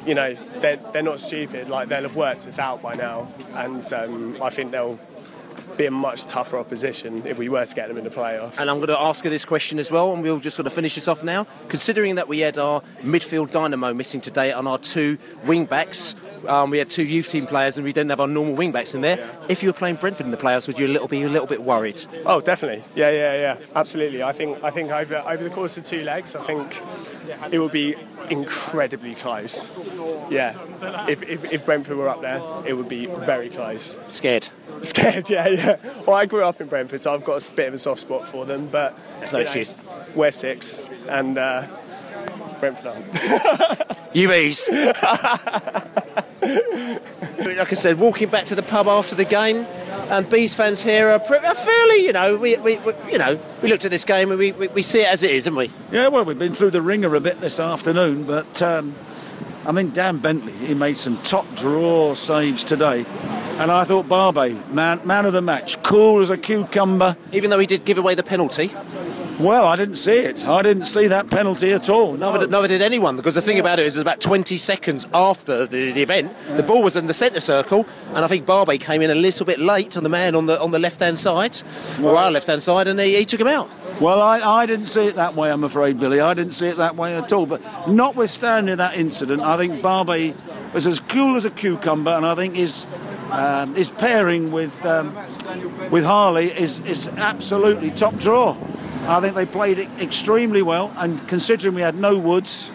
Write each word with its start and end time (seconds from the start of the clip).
you 0.06 0.14
know 0.14 0.34
they're 0.60 0.78
they're 0.92 1.02
not 1.02 1.20
stupid. 1.20 1.68
Like 1.68 1.88
they'll 1.88 2.02
have 2.02 2.16
worked 2.16 2.46
us 2.48 2.58
out 2.58 2.82
by 2.82 2.94
now, 2.94 3.28
and 3.54 3.92
um, 3.92 4.38
I 4.42 4.50
think 4.50 4.72
they'll 4.72 4.98
be 5.78 5.86
a 5.86 5.90
much 5.90 6.26
tougher 6.26 6.58
opposition 6.58 7.26
if 7.26 7.38
we 7.38 7.48
were 7.48 7.64
to 7.64 7.74
get 7.74 7.88
them 7.88 7.96
in 7.96 8.04
the 8.04 8.10
playoffs. 8.10 8.60
And 8.60 8.68
I'm 8.68 8.76
going 8.76 8.88
to 8.88 9.00
ask 9.00 9.24
her 9.24 9.30
this 9.30 9.44
question 9.44 9.78
as 9.78 9.90
well, 9.90 10.12
and 10.12 10.22
we'll 10.22 10.40
just 10.40 10.56
sort 10.56 10.66
of 10.66 10.72
finish 10.72 10.98
it 10.98 11.08
off 11.08 11.22
now. 11.22 11.46
Considering 11.68 12.16
that 12.16 12.28
we 12.28 12.40
had 12.40 12.58
our 12.58 12.82
midfield 13.00 13.50
dynamo 13.50 13.94
missing 13.94 14.20
today 14.20 14.52
and 14.52 14.68
our 14.68 14.78
two 14.78 15.16
wing 15.44 15.64
backs, 15.64 16.16
um, 16.46 16.70
we 16.70 16.78
had 16.78 16.90
two 16.90 17.04
youth 17.04 17.28
team 17.28 17.46
players, 17.46 17.78
and 17.78 17.84
we 17.84 17.92
didn't 17.92 18.10
have 18.10 18.20
our 18.20 18.28
normal 18.28 18.54
wing 18.54 18.72
backs 18.72 18.94
in 18.94 19.00
there. 19.00 19.28
If 19.48 19.62
you 19.62 19.68
were 19.68 19.74
playing 19.74 19.96
Brentford 19.96 20.26
in 20.26 20.32
the 20.32 20.36
playoffs, 20.36 20.66
would 20.66 20.78
you 20.78 20.86
a 20.86 20.88
little 20.88 21.08
be 21.08 21.22
a 21.22 21.28
little 21.28 21.46
bit 21.46 21.62
worried? 21.62 22.04
Oh, 22.26 22.40
definitely. 22.40 22.84
Yeah, 22.94 23.10
yeah, 23.10 23.34
yeah. 23.34 23.58
Absolutely. 23.74 24.22
I 24.22 24.32
think 24.32 24.62
I 24.62 24.70
think 24.70 24.90
over 24.90 25.16
over 25.16 25.42
the 25.42 25.50
course 25.50 25.76
of 25.76 25.84
two 25.84 26.02
legs, 26.02 26.34
I 26.36 26.42
think 26.42 26.82
it 27.50 27.58
will 27.58 27.68
be 27.68 27.96
incredibly 28.30 29.14
close. 29.14 29.70
Yeah. 30.30 31.06
If, 31.08 31.22
if, 31.22 31.52
if 31.52 31.64
Brentford 31.64 31.96
were 31.96 32.08
up 32.08 32.20
there, 32.20 32.42
it 32.66 32.76
would 32.76 32.88
be 32.88 33.06
very 33.06 33.48
close. 33.50 33.98
Scared. 34.08 34.48
Scared, 34.82 35.28
yeah, 35.30 35.48
yeah. 35.48 35.76
Well, 36.06 36.16
I 36.16 36.26
grew 36.26 36.44
up 36.44 36.60
in 36.60 36.68
Brentford, 36.68 37.02
so 37.02 37.12
I've 37.12 37.24
got 37.24 37.46
a 37.46 37.52
bit 37.52 37.68
of 37.68 37.74
a 37.74 37.78
soft 37.78 38.00
spot 38.00 38.28
for 38.28 38.46
them. 38.46 38.68
But 38.68 38.96
There's 39.18 39.32
no 39.32 39.38
you 39.38 39.44
know, 39.44 39.50
excuse. 39.50 39.76
We're 40.14 40.30
six, 40.30 40.80
and 41.08 41.38
uh, 41.38 41.66
Brentford 42.60 42.86
aren't. 42.86 43.12
UVs. 44.14 44.68
like 47.56 47.72
I 47.72 47.74
said, 47.74 47.98
walking 47.98 48.28
back 48.28 48.46
to 48.46 48.54
the 48.54 48.62
pub 48.62 48.86
after 48.86 49.14
the 49.14 49.24
game, 49.24 49.66
and 50.10 50.28
Bees 50.28 50.54
fans 50.54 50.82
here 50.82 51.08
are, 51.08 51.20
pre- 51.20 51.38
are 51.38 51.54
fairly, 51.54 52.04
you 52.04 52.12
know, 52.12 52.36
we, 52.36 52.56
we, 52.56 52.78
we, 52.78 52.92
you 53.10 53.18
know, 53.18 53.38
we 53.62 53.68
looked 53.68 53.84
at 53.84 53.90
this 53.90 54.04
game 54.04 54.30
and 54.30 54.38
we, 54.38 54.52
we, 54.52 54.68
we 54.68 54.82
see 54.82 55.02
it 55.02 55.12
as 55.12 55.22
it 55.22 55.30
is, 55.30 55.44
haven't 55.44 55.58
we? 55.58 55.70
Yeah, 55.92 56.08
well, 56.08 56.24
we've 56.24 56.38
been 56.38 56.54
through 56.54 56.70
the 56.70 56.82
ringer 56.82 57.14
a 57.14 57.20
bit 57.20 57.40
this 57.40 57.60
afternoon, 57.60 58.24
but 58.24 58.62
um, 58.62 58.94
I 59.68 59.72
mean, 59.72 59.90
Dan 59.90 60.16
Bentley, 60.16 60.54
he 60.54 60.72
made 60.72 60.96
some 60.96 61.18
top 61.18 61.44
draw 61.54 62.14
saves 62.14 62.64
today. 62.64 63.04
And 63.58 63.70
I 63.70 63.84
thought 63.84 64.08
Barbet, 64.08 64.70
man, 64.72 65.06
man 65.06 65.26
of 65.26 65.34
the 65.34 65.42
match, 65.42 65.82
cool 65.82 66.22
as 66.22 66.30
a 66.30 66.38
cucumber. 66.38 67.18
Even 67.32 67.50
though 67.50 67.58
he 67.58 67.66
did 67.66 67.84
give 67.84 67.98
away 67.98 68.14
the 68.14 68.22
penalty. 68.22 68.70
Well, 69.38 69.66
I 69.66 69.76
didn't 69.76 69.96
see 69.96 70.16
it. 70.16 70.46
I 70.46 70.62
didn't 70.62 70.86
see 70.86 71.06
that 71.08 71.28
penalty 71.28 71.72
at 71.72 71.90
all. 71.90 72.14
No. 72.14 72.32
Neither, 72.32 72.46
neither 72.46 72.68
did 72.68 72.80
anyone, 72.80 73.16
because 73.16 73.34
the 73.34 73.42
thing 73.42 73.58
about 73.58 73.78
it 73.78 73.84
is, 73.84 73.94
it's 73.94 74.00
about 74.00 74.22
20 74.22 74.56
seconds 74.56 75.06
after 75.12 75.66
the, 75.66 75.92
the 75.92 76.00
event, 76.02 76.34
the 76.56 76.62
ball 76.62 76.82
was 76.82 76.96
in 76.96 77.06
the 77.06 77.14
centre 77.14 77.40
circle, 77.40 77.86
and 78.14 78.24
I 78.24 78.26
think 78.26 78.46
Barbet 78.46 78.80
came 78.80 79.02
in 79.02 79.10
a 79.10 79.14
little 79.14 79.44
bit 79.44 79.58
late 79.60 79.98
on 79.98 80.02
the 80.02 80.08
man 80.08 80.34
on 80.34 80.46
the 80.46 80.60
on 80.60 80.70
the 80.70 80.78
left 80.78 81.00
hand 81.00 81.18
side, 81.18 81.60
or 82.02 82.16
our 82.16 82.30
left 82.30 82.48
hand 82.48 82.62
side, 82.62 82.88
and 82.88 82.98
he, 82.98 83.16
he 83.16 83.24
took 83.24 83.40
him 83.40 83.46
out. 83.46 83.70
Well, 84.00 84.22
I, 84.22 84.38
I 84.40 84.66
didn't 84.66 84.86
see 84.86 85.06
it 85.06 85.16
that 85.16 85.34
way, 85.34 85.50
I'm 85.50 85.64
afraid, 85.64 85.98
Billy. 85.98 86.20
I 86.20 86.32
didn't 86.32 86.52
see 86.52 86.68
it 86.68 86.76
that 86.76 86.94
way 86.94 87.16
at 87.16 87.32
all. 87.32 87.46
But 87.46 87.60
notwithstanding 87.88 88.76
that 88.76 88.96
incident, 88.96 89.42
I 89.42 89.56
think 89.56 89.82
Barbet 89.82 90.36
was 90.72 90.86
as 90.86 91.00
cool 91.00 91.36
as 91.36 91.44
a 91.44 91.50
cucumber, 91.50 92.12
and 92.12 92.24
I 92.24 92.34
think 92.36 92.54
his 92.54 92.86
um, 93.32 93.74
his 93.74 93.90
pairing 93.90 94.52
with 94.52 94.86
um, 94.86 95.14
with 95.90 96.04
Harley 96.04 96.46
is 96.52 96.78
is 96.80 97.08
absolutely 97.16 97.90
top 97.90 98.16
draw. 98.18 98.56
I 99.08 99.20
think 99.20 99.34
they 99.34 99.46
played 99.46 99.78
it 99.78 99.88
extremely 100.00 100.62
well, 100.62 100.92
and 100.96 101.26
considering 101.26 101.74
we 101.74 101.80
had 101.82 101.96
no 101.96 102.16
Woods. 102.18 102.70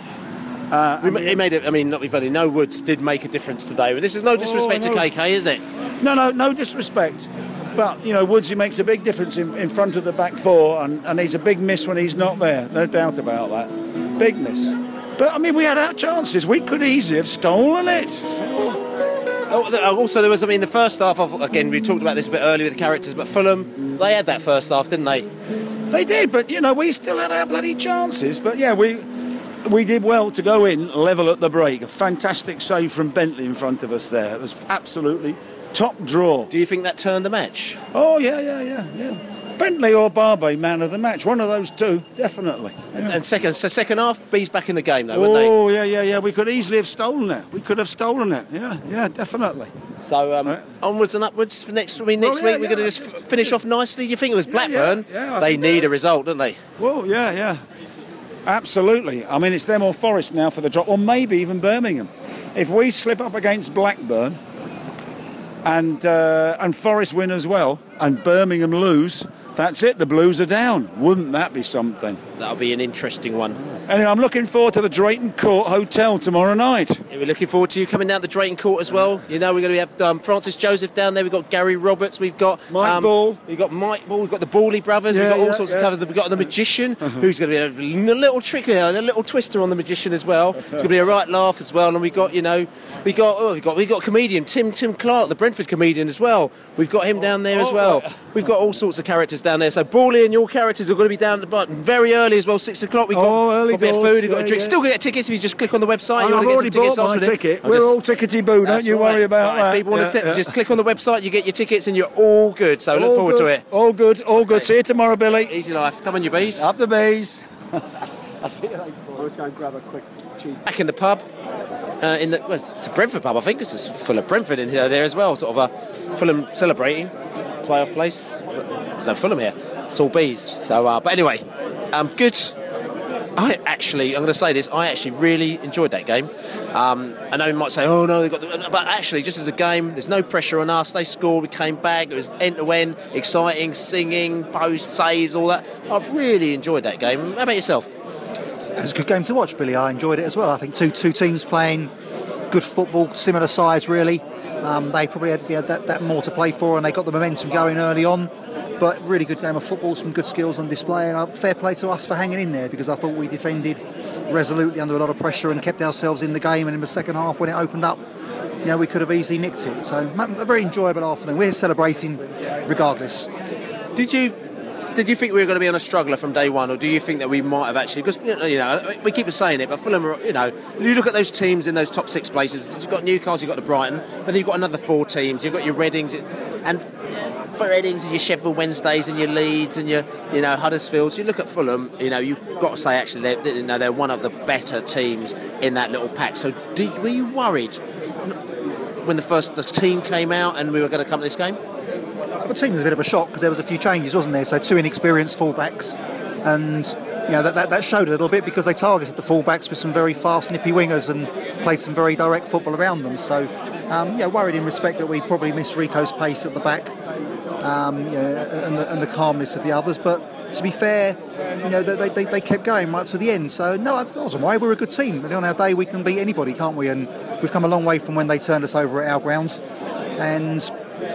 Uh, 0.72 1.00
We 1.04 1.10
ma- 1.12 1.20
He 1.22 1.36
made 1.36 1.54
it. 1.54 1.66
I 1.66 1.70
mean, 1.70 1.90
not 1.90 2.02
be 2.02 2.08
funny. 2.10 2.30
No 2.30 2.50
Woods 2.50 2.82
did 2.82 3.00
make 3.00 3.24
a 3.24 3.28
difference 3.30 3.66
today. 3.66 3.98
This 4.00 4.16
is 4.16 4.24
no 4.24 4.36
disrespect 4.36 4.86
Oh, 4.86 4.90
no. 4.90 4.94
to 4.96 5.10
KK, 5.10 5.30
is 5.30 5.46
it? 5.46 5.62
No, 6.02 6.16
no, 6.16 6.32
no 6.32 6.54
disrespect. 6.54 7.28
But, 7.76 8.06
you 8.06 8.14
know, 8.14 8.24
Woodsy 8.24 8.56
makes 8.56 8.78
a 8.80 8.84
big 8.84 9.04
difference 9.04 9.38
in, 9.38 9.56
in 9.56 9.70
front 9.70 9.96
of 9.96 10.04
the 10.04 10.12
back 10.12 10.34
four, 10.34 10.84
and, 10.84 11.04
and 11.06 11.20
he's 11.20 11.34
a 11.34 11.40
big 11.40 11.60
miss 11.60 11.88
when 11.88 11.98
he's 11.98 12.16
not 12.16 12.40
there. 12.40 12.70
No 12.70 12.86
doubt 12.86 13.18
about 13.18 13.50
that. 13.50 14.20
Big 14.20 14.36
miss. 14.36 14.72
But, 15.18 15.34
I 15.34 15.38
mean, 15.38 15.56
we 15.56 15.64
had 15.64 15.78
our 15.78 15.94
chances. 15.94 16.46
We 16.46 16.60
could 16.60 16.84
easily 16.84 17.18
have 17.18 17.28
stolen 17.28 17.88
it. 17.88 18.22
Oh, 19.56 19.70
oh, 19.72 19.98
also, 19.98 20.22
there 20.22 20.32
was. 20.32 20.44
I 20.44 20.48
mean, 20.48 20.62
the 20.62 20.68
first 20.68 21.00
half. 21.00 21.20
Of, 21.20 21.42
again, 21.42 21.70
we 21.70 21.82
talked 21.82 22.02
about 22.02 22.16
this 22.16 22.28
a 22.28 22.32
bit 22.32 22.42
earlier 22.42 22.66
with 22.66 22.74
the 22.74 22.80
characters, 22.80 23.14
but 23.14 23.28
Fulham 23.28 23.98
they 23.98 24.16
had 24.16 24.26
that 24.26 24.42
first 24.42 24.70
half, 24.70 24.90
didn't 24.90 25.06
they? 25.06 25.22
They 25.92 26.06
did, 26.06 26.32
but, 26.32 26.50
you 26.50 26.60
know, 26.60 26.74
we 26.74 26.92
still 26.92 27.20
had 27.20 27.32
our 27.32 27.46
bloody 27.46 27.76
chances. 27.76 28.40
But, 28.40 28.58
yeah, 28.58 28.74
we 28.74 28.96
we 29.70 29.86
did 29.86 30.04
well 30.04 30.32
to 30.32 30.42
go 30.42 30.66
in 30.66 30.92
level 30.94 31.30
at 31.30 31.40
the 31.40 31.50
break. 31.50 31.84
A 31.84 31.88
fantastic 31.88 32.62
save 32.62 32.92
from 32.92 33.10
Bentley 33.10 33.46
in 33.46 33.54
front 33.54 33.84
of 33.84 33.92
us 33.92 34.10
there. 34.10 34.36
It 34.36 34.42
was 34.42 34.66
absolutely 34.70 35.36
top 35.74 36.04
draw. 36.06 36.46
Do 36.46 36.58
you 36.58 36.66
think 36.66 36.84
that 36.84 36.98
turned 36.98 37.26
the 37.26 37.30
match? 37.30 37.78
Oh, 37.94 38.18
yeah, 38.18 38.40
yeah, 38.40 38.62
yeah, 38.62 38.86
yeah. 38.96 39.34
Bentley 39.58 39.94
or 39.94 40.10
Barbet, 40.10 40.58
man 40.60 40.82
of 40.82 40.92
the 40.92 40.98
match. 40.98 41.26
One 41.26 41.40
of 41.40 41.48
those 41.48 41.70
two, 41.70 42.04
definitely. 42.16 42.74
And, 42.94 43.14
and 43.14 43.26
second, 43.26 43.54
so 43.56 43.68
second 43.68 44.00
half, 44.00 44.20
B's 44.32 44.50
back 44.50 44.68
in 44.68 44.76
the 44.76 44.82
game 44.82 45.08
though, 45.08 45.20
weren't 45.20 45.34
they? 45.36 45.48
Oh, 45.48 45.70
yeah, 45.70 45.84
yeah, 45.84 46.02
yeah. 46.02 46.20
We 46.20 46.32
could 46.32 46.50
easily 46.50 46.78
have 46.78 46.88
stolen 46.88 47.30
it. 47.32 47.46
We 47.52 47.62
could 47.62 47.78
have 47.78 47.88
stolen 47.88 48.32
it. 48.32 48.48
Yeah, 48.52 48.80
yeah, 48.88 49.08
definitely. 49.08 49.70
So 50.02 50.38
um, 50.38 50.58
onwards 50.82 51.16
and 51.16 51.24
upwards 51.24 51.62
for 51.64 51.72
next. 51.72 52.02
I 52.02 52.04
mean, 52.04 52.20
next 52.20 52.42
Well, 52.42 52.52
yeah, 52.52 52.58
week 52.58 52.62
we're 52.62 52.76
going 52.76 52.78
to 52.78 52.84
yeah. 52.84 52.90
just 52.90 53.28
finish 53.28 53.52
off 53.52 53.64
nicely. 53.64 54.06
Do 54.06 54.12
you 54.12 54.18
think 54.18 54.34
it 54.34 54.36
was 54.36 54.48
Blackburn? 54.48 55.06
yeah, 55.12 55.34
yeah, 55.34 55.40
they 55.40 55.56
need 55.56 55.84
a 55.84 55.90
result, 55.90 56.26
don't 56.26 56.40
they? 56.40 56.56
Well, 56.80 57.06
yeah, 57.06 57.32
yeah. 57.32 57.58
Absolutely. 58.46 59.26
I 59.26 59.38
mean, 59.40 59.54
it's 59.54 59.66
them 59.66 59.82
or 59.82 59.94
Forest 59.94 60.34
now 60.34 60.50
for 60.50 60.62
the 60.62 60.70
drop, 60.70 60.90
or 60.90 60.98
maybe 60.98 61.38
even 61.38 61.60
Birmingham. 61.60 62.10
If 62.56 62.70
we 62.70 62.92
slip 62.92 63.22
up 63.22 63.36
against 63.36 63.74
Blackburn 63.74 64.38
and 65.66 66.06
uh, 66.06 66.58
and 66.60 66.76
Forest 66.76 67.14
win 67.14 67.32
as 67.32 67.48
well, 67.48 67.80
and 68.00 68.24
Birmingham 68.24 68.72
lose, 68.72 69.26
that's 69.56 69.84
it. 69.84 69.98
The 69.98 70.06
Blues 70.06 70.42
are 70.42 70.46
down. 70.46 70.90
Wouldn't 71.00 71.32
that 71.34 71.54
be 71.54 71.64
something? 71.64 72.18
That'll 72.44 72.58
be 72.58 72.74
an 72.74 72.82
interesting 72.82 73.38
one. 73.38 73.56
Anyway, 73.88 74.06
I'm 74.06 74.20
looking 74.20 74.46
forward 74.46 74.74
to 74.76 74.82
the 74.82 74.90
Drayton 74.90 75.34
Court 75.34 75.68
Hotel 75.68 76.20
tomorrow 76.20 76.54
night. 76.54 77.00
Yeah, 77.10 77.18
we're 77.18 77.26
looking 77.26 77.48
forward 77.48 77.70
to 77.72 77.80
you 77.80 77.88
coming 77.88 78.08
down 78.08 78.22
to 78.22 78.28
Drayton 78.28 78.58
Court 78.58 78.82
as 78.82 78.92
well. 78.92 79.22
You 79.30 79.40
know, 79.40 79.54
we're 79.54 79.62
going 79.62 79.74
to 79.74 79.80
have 79.80 80.02
um, 80.02 80.20
Francis 80.20 80.56
Joseph 80.56 80.94
down 80.94 81.14
there. 81.14 81.24
We've 81.24 81.32
got 81.32 81.50
Gary 81.50 81.78
Roberts. 81.78 82.20
We've 82.20 82.38
got 82.38 82.60
Mike 82.70 82.92
um, 82.92 83.04
Ball. 83.04 83.38
We've 83.48 83.58
got 83.58 83.72
Mike 83.72 84.08
Ball. 84.08 84.20
We've 84.22 84.30
got 84.30 84.42
the 84.42 84.46
Bawley 84.46 84.82
brothers. 84.82 85.18
Yeah, 85.18 85.24
we've 85.24 85.32
got 85.32 85.40
all 85.40 85.46
yeah, 85.48 85.54
sorts 85.54 85.72
of 85.72 85.82
cover. 85.82 85.98
We've 85.98 86.14
got 86.14 86.30
the 86.30 86.38
magician, 86.38 86.94
who's 86.96 87.40
going 87.40 87.52
to 87.52 87.78
be 87.78 87.94
a, 87.94 88.16
little 88.16 88.42
trick 88.42 88.66
here, 88.66 88.84
a 88.84 88.92
little 88.92 89.24
twister 89.24 89.62
on 89.62 89.70
the 89.70 89.76
magician 89.76 90.14
as 90.14 90.26
well. 90.26 90.54
It's 90.54 90.70
going 90.70 90.84
to 90.84 90.90
be 90.90 90.98
a 90.98 91.06
right 91.06 91.28
laugh 91.30 91.62
as 91.62 91.72
well. 91.72 91.90
And 91.90 92.02
we've 92.02 92.14
got, 92.14 92.34
you 92.34 92.42
know, 92.42 92.68
we 93.06 93.14
got 93.14 93.36
oh, 93.40 93.54
we've 93.54 93.64
got 93.64 93.78
we 93.78 93.86
got 93.86 94.04
comedian 94.04 94.46
Tim 94.46 94.72
Tim 94.72 94.94
Clark, 94.94 95.30
the 95.30 95.36
Brentford 95.36 95.68
comedian 95.68 96.08
as 96.10 96.20
well. 96.20 96.52
We've 96.78 96.90
got 96.90 97.06
him 97.06 97.20
down 97.20 97.44
there 97.44 97.60
as 97.60 97.68
Oh, 97.68 97.74
well. 97.74 98.00
right. 98.02 98.14
We've 98.34 98.46
got 98.46 98.60
all 98.60 98.74
sorts 98.74 98.98
of 98.98 99.06
characters 99.06 99.42
down 99.42 99.60
there. 99.60 99.70
So 99.72 99.84
Bawley 99.84 100.26
and 100.26 100.34
your 100.34 100.48
characters 100.48 100.90
are 100.90 100.96
going 100.96 101.06
to 101.06 101.10
be 101.10 101.18
down 101.18 101.36
at 101.36 101.42
the 101.42 101.48
bottom 101.48 101.76
very 101.84 102.14
early 102.14 102.33
as 102.38 102.48
well. 102.48 102.60
Six 102.60 102.84
o'clock. 102.84 103.08
We've 103.08 103.16
got, 103.16 103.26
Oh, 103.26 103.52
early 103.52 103.74
got 103.74 103.76
a 103.76 103.80
bit 103.80 103.96
of 103.96 104.02
food. 104.02 104.22
We've 104.24 104.32
got 104.32 104.38
yeah, 104.38 104.44
a 104.44 104.48
drink. 104.48 104.62
yeah. 104.62 104.66
Still 104.68 104.84
get 104.84 105.02
tickets 105.02 105.30
if 105.30 105.34
you 105.34 105.40
just 105.40 105.58
click 105.58 105.74
on 105.74 105.82
the 105.82 105.88
website. 105.88 106.22
You 106.22 106.28
I've 106.28 106.32
want 106.34 106.48
get 106.48 106.54
already 106.54 106.70
tickets 106.70 106.96
bought 106.96 107.08
my 107.10 107.16
minute? 107.16 107.30
ticket. 107.30 107.62
I'm 107.64 107.70
We're 107.70 107.78
just- 107.78 107.88
all 107.88 108.02
tickety 108.02 108.46
boo. 108.46 108.56
Don't 108.58 108.66
That's 108.66 108.86
you 108.86 108.98
right. 108.98 109.14
worry 109.14 109.24
about 109.24 109.56
Right, 109.58 109.62
that. 109.64 109.74
People 109.76 109.98
Yeah, 109.98 110.12
to 110.12 110.18
yeah. 110.28 110.34
just 110.36 110.54
click 110.54 110.70
on 110.72 110.78
the 110.78 110.84
website. 110.84 111.24
You 111.24 111.30
get 111.30 111.46
your 111.46 111.54
tickets, 111.54 111.88
and 111.88 111.96
you're 111.98 112.12
all 112.18 112.52
good. 112.52 112.82
So 112.82 112.96
look 112.98 113.12
All 113.12 113.16
forward 113.16 113.38
to 113.38 113.46
it. 113.48 113.64
All 113.72 113.94
good, 113.94 114.22
all 114.24 114.46
good. 114.46 114.64
See 114.64 114.76
you 114.78 114.84
tomorrow, 114.84 115.16
Billy. 115.16 115.48
Easy 115.52 115.74
life. 115.74 116.04
Come 116.04 116.16
on, 116.16 116.24
you 116.24 116.30
bees. 116.30 116.62
Up 116.62 116.78
the 116.78 116.88
bees. 116.88 117.40
I'll 118.42 118.50
see 118.50 118.64
you 118.64 118.70
later. 118.78 118.94
Let's 119.18 119.36
go 119.36 119.46
and 119.46 119.56
grab 119.56 119.76
a 119.76 119.80
quick 119.80 120.04
cheese. 120.38 120.58
Back 120.60 120.80
in 120.80 120.88
the 120.88 120.94
pub. 120.94 121.22
Uh, 122.02 122.18
in 122.20 122.32
the 122.32 122.40
well, 122.42 122.54
it's 122.54 122.86
a 122.88 122.90
Brentford 122.90 123.24
pub, 123.24 123.38
I 123.38 123.40
think. 123.40 123.62
It's 123.62 123.72
just 123.72 123.96
full 123.96 124.18
of 124.18 124.28
Brentford 124.28 124.60
in 124.60 124.68
here 124.70 124.90
there 124.90 125.06
as 125.06 125.16
well. 125.16 125.38
Sort 125.38 125.56
of 125.56 125.72
a 125.72 126.16
Fulham 126.18 126.46
celebrating 126.54 127.10
playoff 127.64 127.94
place. 127.94 128.42
There's 128.42 129.08
no 129.08 129.16
Fulham 129.16 129.40
here. 129.40 129.54
It's 129.88 130.00
all 130.00 130.10
bees. 130.10 130.40
So, 130.40 130.88
uh, 130.88 131.00
but 131.00 131.14
anyway, 131.14 131.40
um, 131.92 132.08
good. 132.08 132.38
I 133.36 133.60
actually, 133.66 134.16
I'm 134.16 134.22
going 134.22 134.28
to 134.28 134.34
say 134.34 134.54
this. 134.54 134.70
I 134.72 134.90
actually 134.90 135.12
really 135.12 135.58
enjoyed 135.64 135.92
that 135.92 136.06
game. 136.06 136.30
Um, 136.74 137.16
I 137.32 137.38
know 137.38 137.48
you 137.48 137.56
might 137.56 137.72
say, 137.72 137.84
"Oh 137.86 138.06
no, 138.06 138.22
they 138.22 138.30
got," 138.30 138.42
the, 138.42 138.70
but 138.72 138.88
actually, 138.88 139.24
just 139.24 139.40
as 139.40 139.48
a 139.48 139.52
game, 139.52 139.94
there's 139.94 140.08
no 140.08 140.22
pressure 140.22 140.60
on 140.60 140.70
us. 140.70 140.92
They 140.92 141.04
scored, 141.04 141.42
we 141.42 141.48
came 141.48 141.76
back. 141.76 142.12
It 142.12 142.16
was 142.16 142.30
end 142.40 142.58
to 142.58 142.72
end, 142.72 142.96
exciting, 143.14 143.74
singing, 143.74 144.44
post 144.46 144.92
saves, 144.92 145.34
all 145.34 145.48
that. 145.48 145.66
I 145.90 146.08
really 146.10 146.54
enjoyed 146.54 146.84
that 146.84 147.00
game. 147.00 147.34
How 147.34 147.44
about 147.44 147.56
yourself? 147.56 147.90
It 147.90 148.82
was 148.82 148.92
a 148.92 148.96
good 148.96 149.08
game 149.08 149.24
to 149.24 149.34
watch, 149.34 149.58
Billy. 149.58 149.76
I 149.76 149.90
enjoyed 149.92 150.20
it 150.20 150.26
as 150.26 150.38
well. 150.38 150.52
I 150.52 150.58
think 150.58 150.76
two 150.76 150.92
two 150.92 151.12
teams 151.12 151.44
playing 151.44 151.90
good 152.52 152.64
football, 152.64 153.12
similar 153.16 153.48
size, 153.48 153.90
really. 153.90 154.22
Um, 154.64 154.92
they 154.92 155.08
probably 155.08 155.32
had, 155.32 155.42
had 155.42 155.68
that, 155.68 155.88
that 155.88 156.02
more 156.02 156.22
to 156.22 156.32
play 156.32 156.52
for, 156.52 156.78
and 156.78 156.86
they 156.86 156.92
got 156.92 157.06
the 157.06 157.12
momentum 157.12 157.50
going 157.50 157.78
early 157.78 158.06
on. 158.06 158.30
But 158.80 159.02
really 159.04 159.26
good 159.26 159.40
game 159.40 159.56
of 159.56 159.64
football, 159.64 159.96
some 159.96 160.12
good 160.12 160.26
skills 160.26 160.58
on 160.58 160.68
display, 160.68 161.10
and 161.10 161.18
uh, 161.18 161.26
fair 161.28 161.54
play 161.54 161.76
to 161.76 161.90
us 161.90 162.06
for 162.06 162.16
hanging 162.16 162.40
in 162.40 162.52
there 162.52 162.70
because 162.70 162.90
I 162.90 162.96
thought 162.96 163.14
we 163.14 163.28
defended 163.28 163.80
resolutely 164.30 164.80
under 164.80 164.96
a 164.96 165.00
lot 165.00 165.10
of 165.10 165.18
pressure 165.18 165.52
and 165.52 165.62
kept 165.62 165.82
ourselves 165.82 166.22
in 166.22 166.34
the 166.34 166.40
game. 166.40 166.68
And 166.68 166.76
in 166.76 166.82
the 166.82 166.88
second 166.88 167.16
half, 167.16 167.40
when 167.40 167.50
it 167.50 167.54
opened 167.54 167.86
up, 167.86 168.00
you 168.60 168.66
know, 168.66 168.78
we 168.78 168.88
could 168.88 169.02
have 169.02 169.12
easily 169.12 169.38
nicked 169.38 169.68
it. 169.68 169.86
So 169.86 170.10
a 170.18 170.46
very 170.46 170.62
enjoyable 170.62 171.04
afternoon. 171.04 171.38
We're 171.38 171.52
celebrating 171.52 172.18
regardless. 172.68 173.28
Did 173.96 174.14
you 174.14 174.34
did 174.96 175.10
you 175.10 175.16
think 175.16 175.34
we 175.34 175.40
were 175.40 175.46
going 175.46 175.56
to 175.56 175.60
be 175.60 175.68
on 175.68 175.76
a 175.76 175.80
struggler 175.80 176.18
from 176.18 176.34
day 176.34 176.50
one, 176.50 176.72
or 176.72 176.78
do 176.78 176.88
you 176.88 177.00
think 177.00 177.20
that 177.20 177.30
we 177.30 177.42
might 177.42 177.68
have 177.68 177.78
actually? 177.78 178.04
Because 178.04 178.18
you 178.50 178.58
know 178.58 178.96
we 179.04 179.12
keep 179.12 179.30
saying 179.32 179.62
it, 179.62 179.70
but 179.70 179.80
Fulham, 179.80 180.06
are, 180.06 180.20
you 180.22 180.34
know, 180.34 180.52
you 180.80 180.96
look 180.96 181.08
at 181.08 181.14
those 181.14 181.32
teams 181.32 181.68
in 181.68 181.76
those 181.76 181.90
top 181.90 182.10
six 182.10 182.30
places. 182.30 182.68
You've 182.82 182.92
got 182.92 183.04
Newcastle, 183.04 183.40
you've 183.40 183.50
got 183.50 183.56
the 183.56 183.66
Brighton, 183.66 183.98
but 183.98 184.28
then 184.28 184.36
you've 184.36 184.48
got 184.48 184.56
another 184.56 184.78
four 184.78 185.06
teams. 185.06 185.44
You've 185.44 185.54
got 185.54 185.66
your 185.66 185.74
Readings, 185.74 186.14
and 186.14 186.86
for 187.58 187.70
Readings 187.70 188.04
and 188.04 188.12
your 188.12 188.20
Sheffield 188.20 188.58
Wednesdays 188.58 189.08
and 189.08 189.20
your 189.20 189.30
Leeds 189.30 189.78
and 189.78 189.88
your 189.88 190.04
you 190.34 190.42
know 190.42 190.56
Huddersfields. 190.56 191.18
You 191.18 191.24
look 191.24 191.40
at 191.40 191.50
Fulham, 191.50 191.92
you 192.00 192.10
know 192.10 192.20
you've 192.20 192.40
got 192.60 192.72
to 192.72 192.78
say 192.78 192.98
actually 192.98 193.22
they're, 193.22 193.56
you 193.56 193.64
know 193.64 193.78
they're 193.78 193.92
one 193.92 194.12
of 194.12 194.24
the 194.24 194.30
better 194.30 194.82
teams 194.82 195.34
in 195.62 195.76
that 195.76 195.92
little 195.92 196.10
pack. 196.10 196.38
So 196.38 196.52
did 196.76 196.98
were 197.00 197.10
you 197.10 197.26
worried 197.28 197.76
when 199.06 199.18
the 199.18 199.22
first 199.22 199.56
the 199.56 199.64
team 199.64 200.02
came 200.02 200.32
out 200.32 200.58
and 200.58 200.72
we 200.72 200.82
were 200.82 200.90
going 200.90 201.04
to 201.04 201.10
come 201.10 201.20
to 201.20 201.24
this 201.24 201.36
game? 201.36 201.58
The 202.48 202.54
team 202.54 202.72
was 202.72 202.82
a 202.82 202.84
bit 202.84 202.94
of 202.94 203.00
a 203.00 203.04
shock 203.04 203.28
because 203.28 203.42
there 203.42 203.50
was 203.50 203.60
a 203.60 203.64
few 203.64 203.78
changes, 203.78 204.14
wasn't 204.14 204.34
there? 204.34 204.46
So 204.46 204.60
two 204.60 204.78
inexperienced 204.78 205.40
fullbacks, 205.40 205.96
and 206.46 206.86
you 207.26 207.32
know 207.32 207.44
that, 207.44 207.56
that, 207.56 207.70
that 207.70 207.84
showed 207.84 208.08
a 208.08 208.12
little 208.12 208.30
bit 208.30 208.46
because 208.46 208.66
they 208.66 208.74
targeted 208.74 209.16
the 209.16 209.22
fullbacks 209.22 209.70
with 209.70 209.78
some 209.78 209.94
very 209.94 210.14
fast, 210.14 210.52
nippy 210.52 210.72
wingers 210.72 211.10
and 211.10 211.28
played 211.64 211.80
some 211.80 211.94
very 211.94 212.16
direct 212.16 212.48
football 212.48 212.76
around 212.76 213.04
them. 213.04 213.18
So 213.18 213.44
um, 213.90 214.18
yeah, 214.18 214.28
worried 214.28 214.56
in 214.56 214.66
respect 214.66 215.00
that 215.00 215.08
we 215.08 215.22
probably 215.22 215.52
missed 215.52 215.76
Rico's 215.76 216.12
pace 216.12 216.46
at 216.46 216.54
the 216.54 216.60
back, 216.60 216.90
um, 217.64 218.08
and, 218.08 218.78
the, 218.78 218.92
and 218.92 219.02
the 219.02 219.08
calmness 219.08 219.56
of 219.56 219.64
the 219.64 219.72
others. 219.72 219.98
But 219.98 220.54
to 220.54 220.64
be 220.64 220.72
fair, 220.72 221.18
you 221.64 221.70
know 221.70 221.82
they, 221.82 222.10
they, 222.10 222.26
they 222.26 222.42
kept 222.42 222.64
going 222.64 222.92
right 222.92 223.08
to 223.08 223.18
the 223.18 223.32
end. 223.32 223.52
So 223.52 223.78
no, 223.78 223.96
I 223.96 224.04
wasn't 224.04 224.44
worried. 224.44 224.62
We're 224.62 224.74
a 224.74 224.76
good 224.76 224.92
team. 224.92 225.26
On 225.26 225.44
our 225.44 225.54
day, 225.54 225.74
we 225.74 225.86
can 225.86 226.04
beat 226.04 226.20
anybody, 226.20 226.54
can't 226.54 226.76
we? 226.76 226.90
And 226.90 227.08
we've 227.42 227.52
come 227.52 227.66
a 227.66 227.70
long 227.70 227.86
way 227.86 228.00
from 228.00 228.16
when 228.16 228.28
they 228.28 228.38
turned 228.38 228.64
us 228.64 228.76
over 228.76 229.04
at 229.04 229.12
our 229.12 229.20
grounds. 229.20 229.60
And 230.20 230.62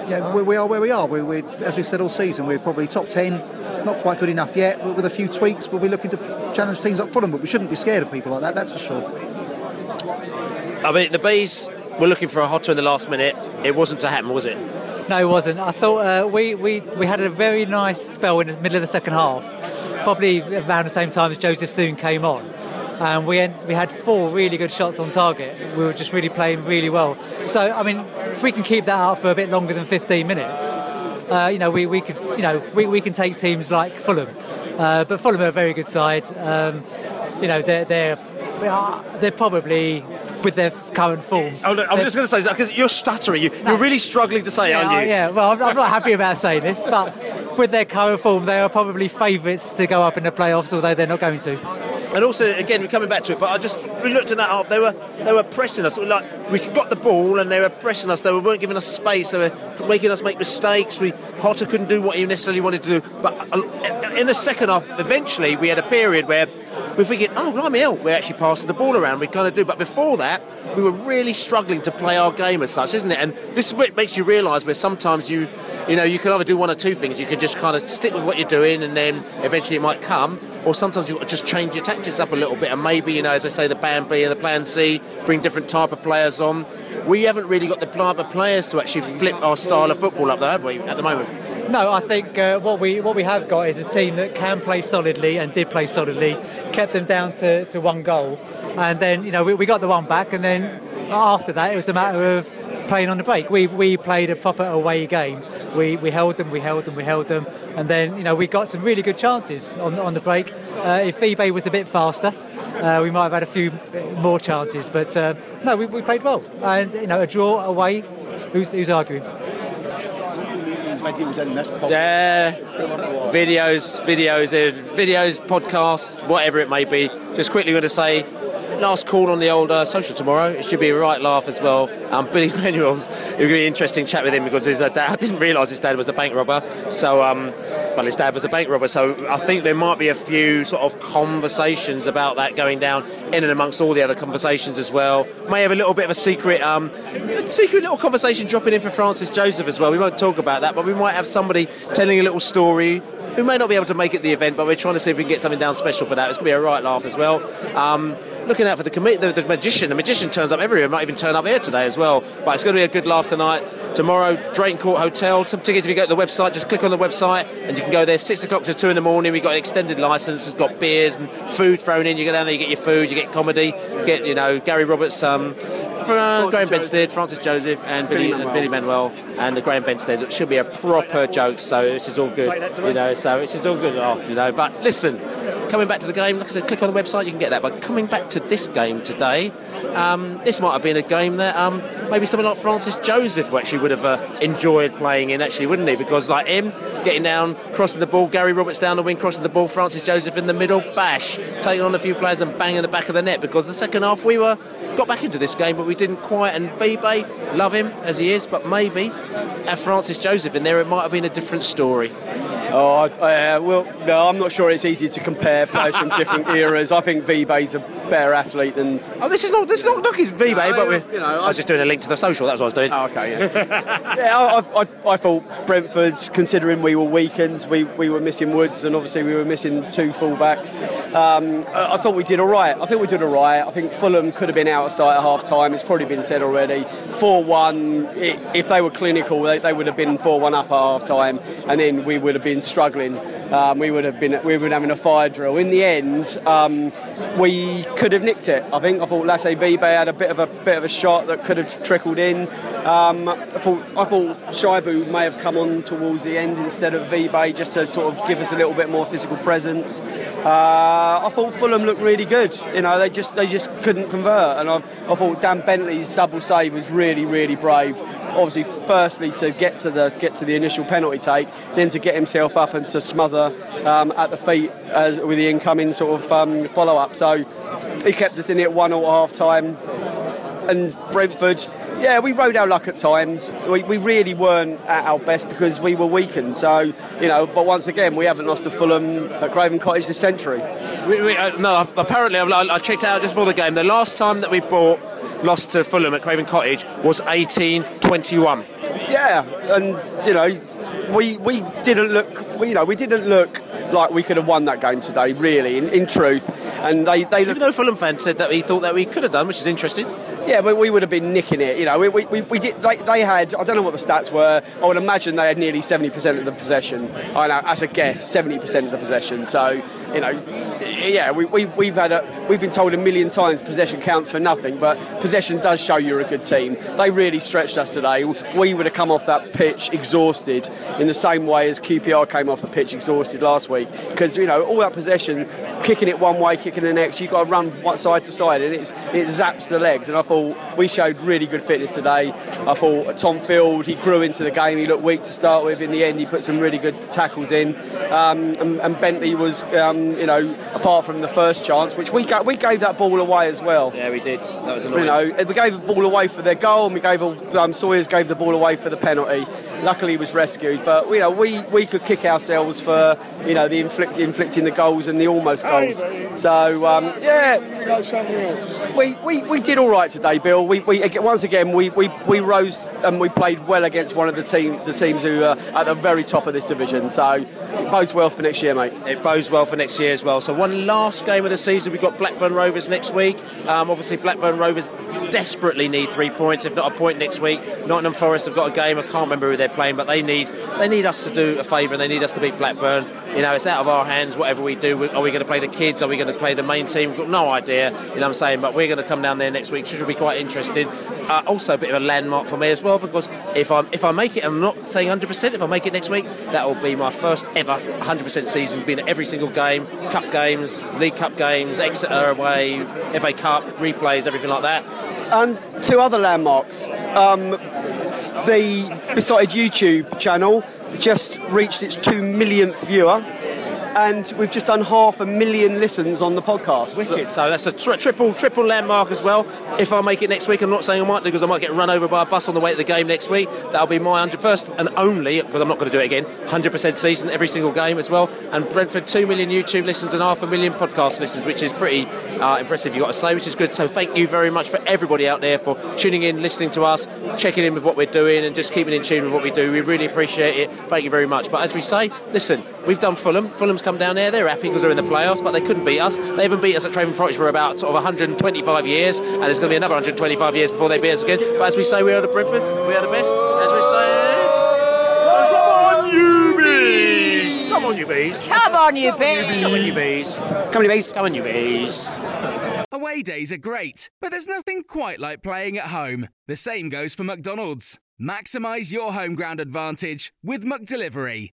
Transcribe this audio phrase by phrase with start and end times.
[0.08, 1.06] yeah, we, we are where we are.
[1.06, 4.56] We, we, as we've said all season, we're probably top 10, not quite good enough
[4.56, 4.78] yet.
[4.82, 6.16] But with a few tweaks, we'll be looking to
[6.54, 8.78] challenge teams like Fulham, but we shouldn't be scared of people like that, that's for
[8.78, 9.28] sure.
[10.84, 11.68] I mean, the bees
[12.00, 13.36] were looking for a hotter in the last minute.
[13.64, 14.56] It wasn't to happen, was it?
[15.08, 15.58] No, it wasn't.
[15.58, 18.82] I thought uh, we, we, we had a very nice spell in the middle of
[18.82, 19.42] the second half,
[20.04, 22.44] probably around the same time as Joseph Soon came on.
[23.00, 25.56] And we, had, we had four really good shots on target.
[25.76, 27.16] We were just really playing really well.
[27.44, 28.04] So, I mean,
[28.38, 31.59] if we can keep that out for a bit longer than 15 minutes, uh, you
[31.59, 34.29] know, we, we could, you know, we, we can take teams like Fulham.
[34.79, 36.24] Uh, but Fulham are a very good side.
[36.37, 36.85] Um,
[37.42, 38.16] you know, they're, they're,
[39.20, 40.05] they're probably
[40.44, 41.57] with their current form.
[41.64, 43.42] Oh, look, I'm they're- just going to say that because you're stuttering.
[43.42, 45.09] You, you're really struggling to say, yeah, aren't you?
[45.09, 48.61] yeah, well, I'm, I'm not happy about saying this, but with their current form, they
[48.61, 51.88] are probably favourites to go up in the playoffs, although they're not going to.
[52.14, 54.48] And also, again, we're coming back to it, but I just we looked at that
[54.48, 54.68] half.
[54.68, 54.92] They were
[55.24, 55.98] they were pressing us.
[55.98, 58.22] Like we got the ball and they were pressing us.
[58.22, 59.30] They weren't giving us space.
[59.30, 60.98] They were making us make mistakes.
[60.98, 63.08] We Hotter couldn't do what he necessarily wanted to do.
[63.20, 66.46] But uh, in the second half, eventually we had a period where
[66.96, 69.20] we're thinking, oh, blimey, hell, we're actually passing the ball around.
[69.20, 69.64] We kind of do.
[69.64, 70.42] But before that,
[70.76, 73.18] we were really struggling to play our game as such, isn't it?
[73.18, 75.46] And this is what makes you realise where sometimes you,
[75.88, 77.20] you know, you can either do one or two things.
[77.20, 80.02] You can just kind of stick with what you're doing, and then eventually it might
[80.02, 80.40] come.
[80.68, 83.14] Or sometimes you've got to just change your tactics up a little bit, and maybe,
[83.14, 85.92] you know, as I say, the plan B and the plan C, bring different type
[85.92, 86.66] of players on.
[87.07, 90.31] We haven't really got the type of players to actually flip our style of football
[90.31, 91.70] up there, have we, at the moment?
[91.70, 94.61] No, I think uh, what we what we have got is a team that can
[94.61, 96.37] play solidly and did play solidly,
[96.72, 98.38] kept them down to, to one goal,
[98.76, 101.76] and then you know we, we got the one back, and then after that it
[101.76, 102.46] was a matter of
[102.88, 103.48] playing on the break.
[103.48, 105.42] We we played a proper away game.
[105.76, 108.46] We we held them, we held them, we held them, and then you know we
[108.46, 110.52] got some really good chances on on the break.
[110.76, 112.33] Uh, if eBay was a bit faster.
[112.78, 113.72] Uh, we might have had a few
[114.18, 118.04] more chances, but uh, no, we, we played well, and you know a draw away.
[118.52, 119.24] Who's, who's arguing?
[120.98, 121.90] Videos in this podcast.
[121.90, 122.52] Yeah,
[123.33, 127.09] videos, videos, uh, videos, podcasts, whatever it may be.
[127.35, 128.24] Just quickly going to say,
[128.80, 130.50] last call on the old uh, social tomorrow.
[130.50, 131.90] It should be a right laugh as well.
[132.14, 135.16] Um, Billy Manuel's, it'll be an interesting chat with him because his uh, dad, I
[135.16, 136.62] didn't realise his dad was a bank robber.
[136.90, 137.52] So um,
[138.04, 140.82] his dad was a bank robber, so I think there might be a few sort
[140.82, 145.26] of conversations about that going down in and amongst all the other conversations as well.
[145.50, 146.90] May have a little bit of a secret, um,
[147.48, 149.90] secret little conversation dropping in for Francis Joseph as well.
[149.90, 153.02] We won't talk about that, but we might have somebody telling a little story
[153.38, 155.12] who may not be able to make it the event, but we're trying to see
[155.12, 156.29] if we can get something down special for that.
[156.29, 157.40] It's going to be a right laugh as well.
[157.77, 158.16] Um,
[158.48, 159.90] looking out for the, the, the magician.
[159.90, 160.88] The magician turns up everywhere.
[160.88, 162.22] Might even turn up here today as well.
[162.44, 163.62] But it's going to be a good laugh tonight.
[163.94, 165.44] Tomorrow, Drayton Court Hotel.
[165.44, 166.53] Some tickets if you go to the website.
[166.53, 168.18] Just click on the website and you can go there.
[168.18, 169.33] Six o'clock to two in the morning.
[169.33, 170.48] We've got an extended license.
[170.48, 172.16] It's got beers and food thrown in.
[172.16, 173.70] You go down there, you get your food, you get comedy,
[174.05, 175.22] get you know Gary Roberts.
[175.22, 175.55] Um,
[176.08, 180.22] for, uh, Graham Benstead, Francis Joseph, and Billy, and Billy Manuel, and the Graham Benstead.
[180.22, 183.14] It should be a proper joke, so it's just all good, you know.
[183.14, 184.50] So it's just all good laugh, you know.
[184.50, 185.18] But listen,
[185.68, 187.50] coming back to the game, like I said, click on the website, you can get
[187.50, 187.62] that.
[187.62, 189.52] But coming back to this game today,
[189.94, 193.78] um, this might have been a game that um, maybe someone like Francis Joseph actually
[193.78, 195.96] would have uh, enjoyed playing in, actually, wouldn't he?
[195.96, 196.72] Because like him,
[197.04, 200.36] getting down, crossing the ball, Gary Roberts down the wing, crossing the ball, Francis Joseph
[200.36, 203.22] in the middle, bash, taking on a few players and banging the back of the
[203.22, 203.40] net.
[203.40, 204.56] Because the second half we were
[204.96, 206.54] got back into this game, but we didn't quite.
[206.54, 210.87] And Vibe, love him as he is, but maybe have Francis Joseph in there, it
[210.87, 212.08] might have been a different story.
[212.70, 216.92] Oh, uh, well, no, I'm not sure it's easy to compare players from different eras.
[216.92, 219.00] I think Vibe's a better athlete than.
[219.20, 221.12] Oh, this is not this is not knocking Vibe, No, but we're.
[221.12, 222.46] you know, I was just doing a link to the social.
[222.46, 222.92] That's what I was doing.
[222.92, 224.16] Oh, okay, yeah.
[224.16, 228.85] yeah, I, I, I thought Brentford, considering we were weakened, we, we were missing Woods,
[228.85, 230.76] and obviously we were missing two fullbacks.
[231.14, 232.76] Um, I, I thought we did all right.
[232.78, 233.61] I think we did all right.
[233.66, 235.74] I think Fulham could have been out of sight at half time.
[235.74, 236.85] It's probably been said already.
[237.12, 240.70] 4 1, if they were clinical, they, they would have been 4 1 up at
[240.70, 243.18] half time, and then we would have been struggling.
[243.52, 245.56] Um, we would have been we would been having a fire drill.
[245.56, 246.92] In the end, um,
[247.38, 248.62] we could have nicked it.
[248.72, 249.00] I think.
[249.00, 251.56] I thought Lasse Vibe had a bit of a bit of a shot that could
[251.56, 252.48] have trickled in.
[252.84, 257.06] Um, I thought I thought Shaibu may have come on towards the end instead of
[257.08, 260.00] Vibe just to sort of give us a little bit more physical presence.
[260.00, 262.58] Uh, I thought Fulham looked really good.
[262.74, 264.76] You know, they just they just couldn't convert, and I,
[265.10, 267.96] I thought Dan Bentley's double save was really really brave.
[268.30, 272.14] Obviously, firstly to get to the get to the initial penalty take, then to get
[272.14, 276.30] himself up and to smother um, at the feet as, with the incoming sort of
[276.32, 277.16] um, follow up.
[277.16, 277.44] So
[278.04, 279.76] he kept us in it one or half time.
[280.68, 281.66] And Brentford,
[282.00, 283.50] yeah, we rode our luck at times.
[283.68, 286.56] We, we really weren't at our best because we were weakened.
[286.56, 290.18] So, you know, but once again, we haven't lost to Fulham at Craven Cottage this
[290.18, 290.62] century.
[291.08, 293.74] We, we, uh, no, apparently I've, I checked out just before the game.
[293.74, 295.00] The last time that we bought
[295.44, 298.64] lost to Fulham at Craven Cottage was 1821.
[299.08, 304.11] Yeah, and you know, we we didn't look, we, you know, we didn't look like
[304.11, 305.32] we could have won that game today.
[305.32, 306.48] Really, in, in truth,
[306.80, 309.32] and they they Even though Fulham fans said that he thought that we could have
[309.32, 310.06] done, which is interesting.
[310.48, 311.78] Yeah, but we would have been nicking it.
[311.78, 312.80] You know, we, we, we, did.
[312.80, 313.54] They, they had.
[313.54, 314.62] I don't know what the stats were.
[314.82, 317.14] I would imagine they had nearly seventy percent of the possession.
[317.37, 319.44] I know, as a guess, seventy percent of the possession.
[319.44, 319.82] So,
[320.14, 320.30] you know,
[320.80, 324.40] yeah, we, we, we've had a, we've been told a million times possession counts for
[324.40, 326.76] nothing, but possession does show you're a good team.
[326.96, 328.24] They really stretched us today.
[328.24, 330.68] We would have come off that pitch exhausted
[330.98, 333.90] in the same way as QPR came off the pitch exhausted last week.
[334.08, 335.48] Because you know, all that possession,
[335.82, 338.62] kicking it one way, kicking the next, you've got to run one side to side,
[338.62, 340.08] and it's it zaps the legs.
[340.08, 342.32] And I thought we showed really good fitness today.
[342.32, 344.78] I thought Tom Field he grew into the game.
[344.78, 345.80] He looked weak to start with.
[345.80, 347.74] In the end, he put some really good tackles in.
[348.12, 352.24] Um, and, and Bentley was, um, you know, apart from the first chance, which we
[352.24, 353.92] got, we gave that ball away as well.
[353.94, 354.42] Yeah, we did.
[354.42, 357.22] That was You know, we gave the ball away for their goal, and we gave
[357.22, 359.46] um, Sawyers gave the ball away for the penalty.
[359.82, 363.78] Luckily, was rescued, but you know, we, we could kick ourselves for you know the
[363.78, 365.98] inflict, inflicting the goals and the almost goals.
[366.40, 367.58] So um, yeah,
[368.96, 370.66] we, we, we did all right today, Bill.
[370.66, 374.36] We, we once again we, we, we rose and we played well against one of
[374.36, 377.10] the team the teams who are at the very top of this division.
[377.10, 378.92] So it bodes well for next year, mate.
[379.06, 380.40] It bodes well for next year as well.
[380.40, 383.38] So one last game of the season, we've got Blackburn Rovers next week.
[383.66, 384.88] Um, obviously, Blackburn Rovers
[385.30, 387.60] desperately need three points, if not a point next week.
[387.86, 388.98] Nottingham Forest have got a game.
[388.98, 391.64] I can't remember who they're playing, but they need they need us to do a
[391.64, 391.94] favour.
[391.94, 393.07] and They need us to beat Blackburn.
[393.35, 394.37] You know, it's out of our hands.
[394.37, 396.02] Whatever we do, are we going to play the kids?
[396.02, 397.11] Are we going to play the main team?
[397.11, 397.90] We've got no idea.
[397.90, 398.61] You know what I'm saying?
[398.61, 399.87] But we're going to come down there next week.
[399.87, 400.88] Should be quite interesting.
[400.88, 404.04] Uh, also, a bit of a landmark for me as well because if I if
[404.04, 405.52] I make it, I'm not saying 100%.
[405.54, 408.85] If I make it next week, that will be my first ever 100% season.
[408.85, 412.81] Being at every single game, cup games, League Cup games, Exeter away,
[413.18, 414.85] FA Cup replays, everything like that.
[415.31, 416.90] And two other landmarks.
[417.14, 417.59] Um,
[418.46, 420.62] the Besotted YouTube channel
[420.98, 423.24] just reached its two millionth viewer.
[423.98, 426.96] And we've just done half a million listens on the podcast.
[426.96, 427.28] Wicked.
[427.30, 429.44] So that's a tri- triple triple landmark as well.
[429.80, 431.61] If I make it next week, I'm not saying I might do because I might
[431.61, 433.48] get run over by a bus on the way to the game next week.
[433.72, 436.24] That'll be my 100 first and only because I'm not going to do it again.
[436.24, 438.30] 100% season every single game as well.
[438.52, 442.06] And Brentford 2 million YouTube listens and half a million podcast listens, which is pretty
[442.38, 442.94] uh, impressive.
[442.94, 443.72] You got to say, which is good.
[443.72, 447.08] So thank you very much for everybody out there for tuning in, listening to us,
[447.37, 449.72] checking in with what we're doing, and just keeping in tune with what we do.
[449.72, 450.70] We really appreciate it.
[450.70, 451.50] Thank you very much.
[451.50, 453.48] But as we say, listen, we've done Fulham.
[453.48, 454.31] Fulham's come down there.
[454.31, 456.18] They're happy because they're in the playoffs, but they couldn't beat us.
[456.18, 459.59] They haven't beat us at Craven Cottage for about sort of 125 years, and there's
[459.59, 461.38] going to be another 125 years before they beat us again.
[461.38, 462.61] But as we say, we are the Brentford.
[462.87, 463.33] We are the best.
[463.33, 464.44] As we say.
[465.24, 467.68] Oh, come on, you bees!
[467.70, 468.38] Come on, you bees!
[468.40, 469.62] Come on, you bees!
[469.62, 470.37] Come on, you bees!
[470.37, 471.12] Come on, you bees!
[471.12, 472.14] Come on, you bees!
[472.92, 476.29] Away days are great, but there's nothing quite like playing at home.
[476.46, 477.98] The same goes for McDonald's.
[478.20, 481.53] Maximise your home ground advantage with McDelivery.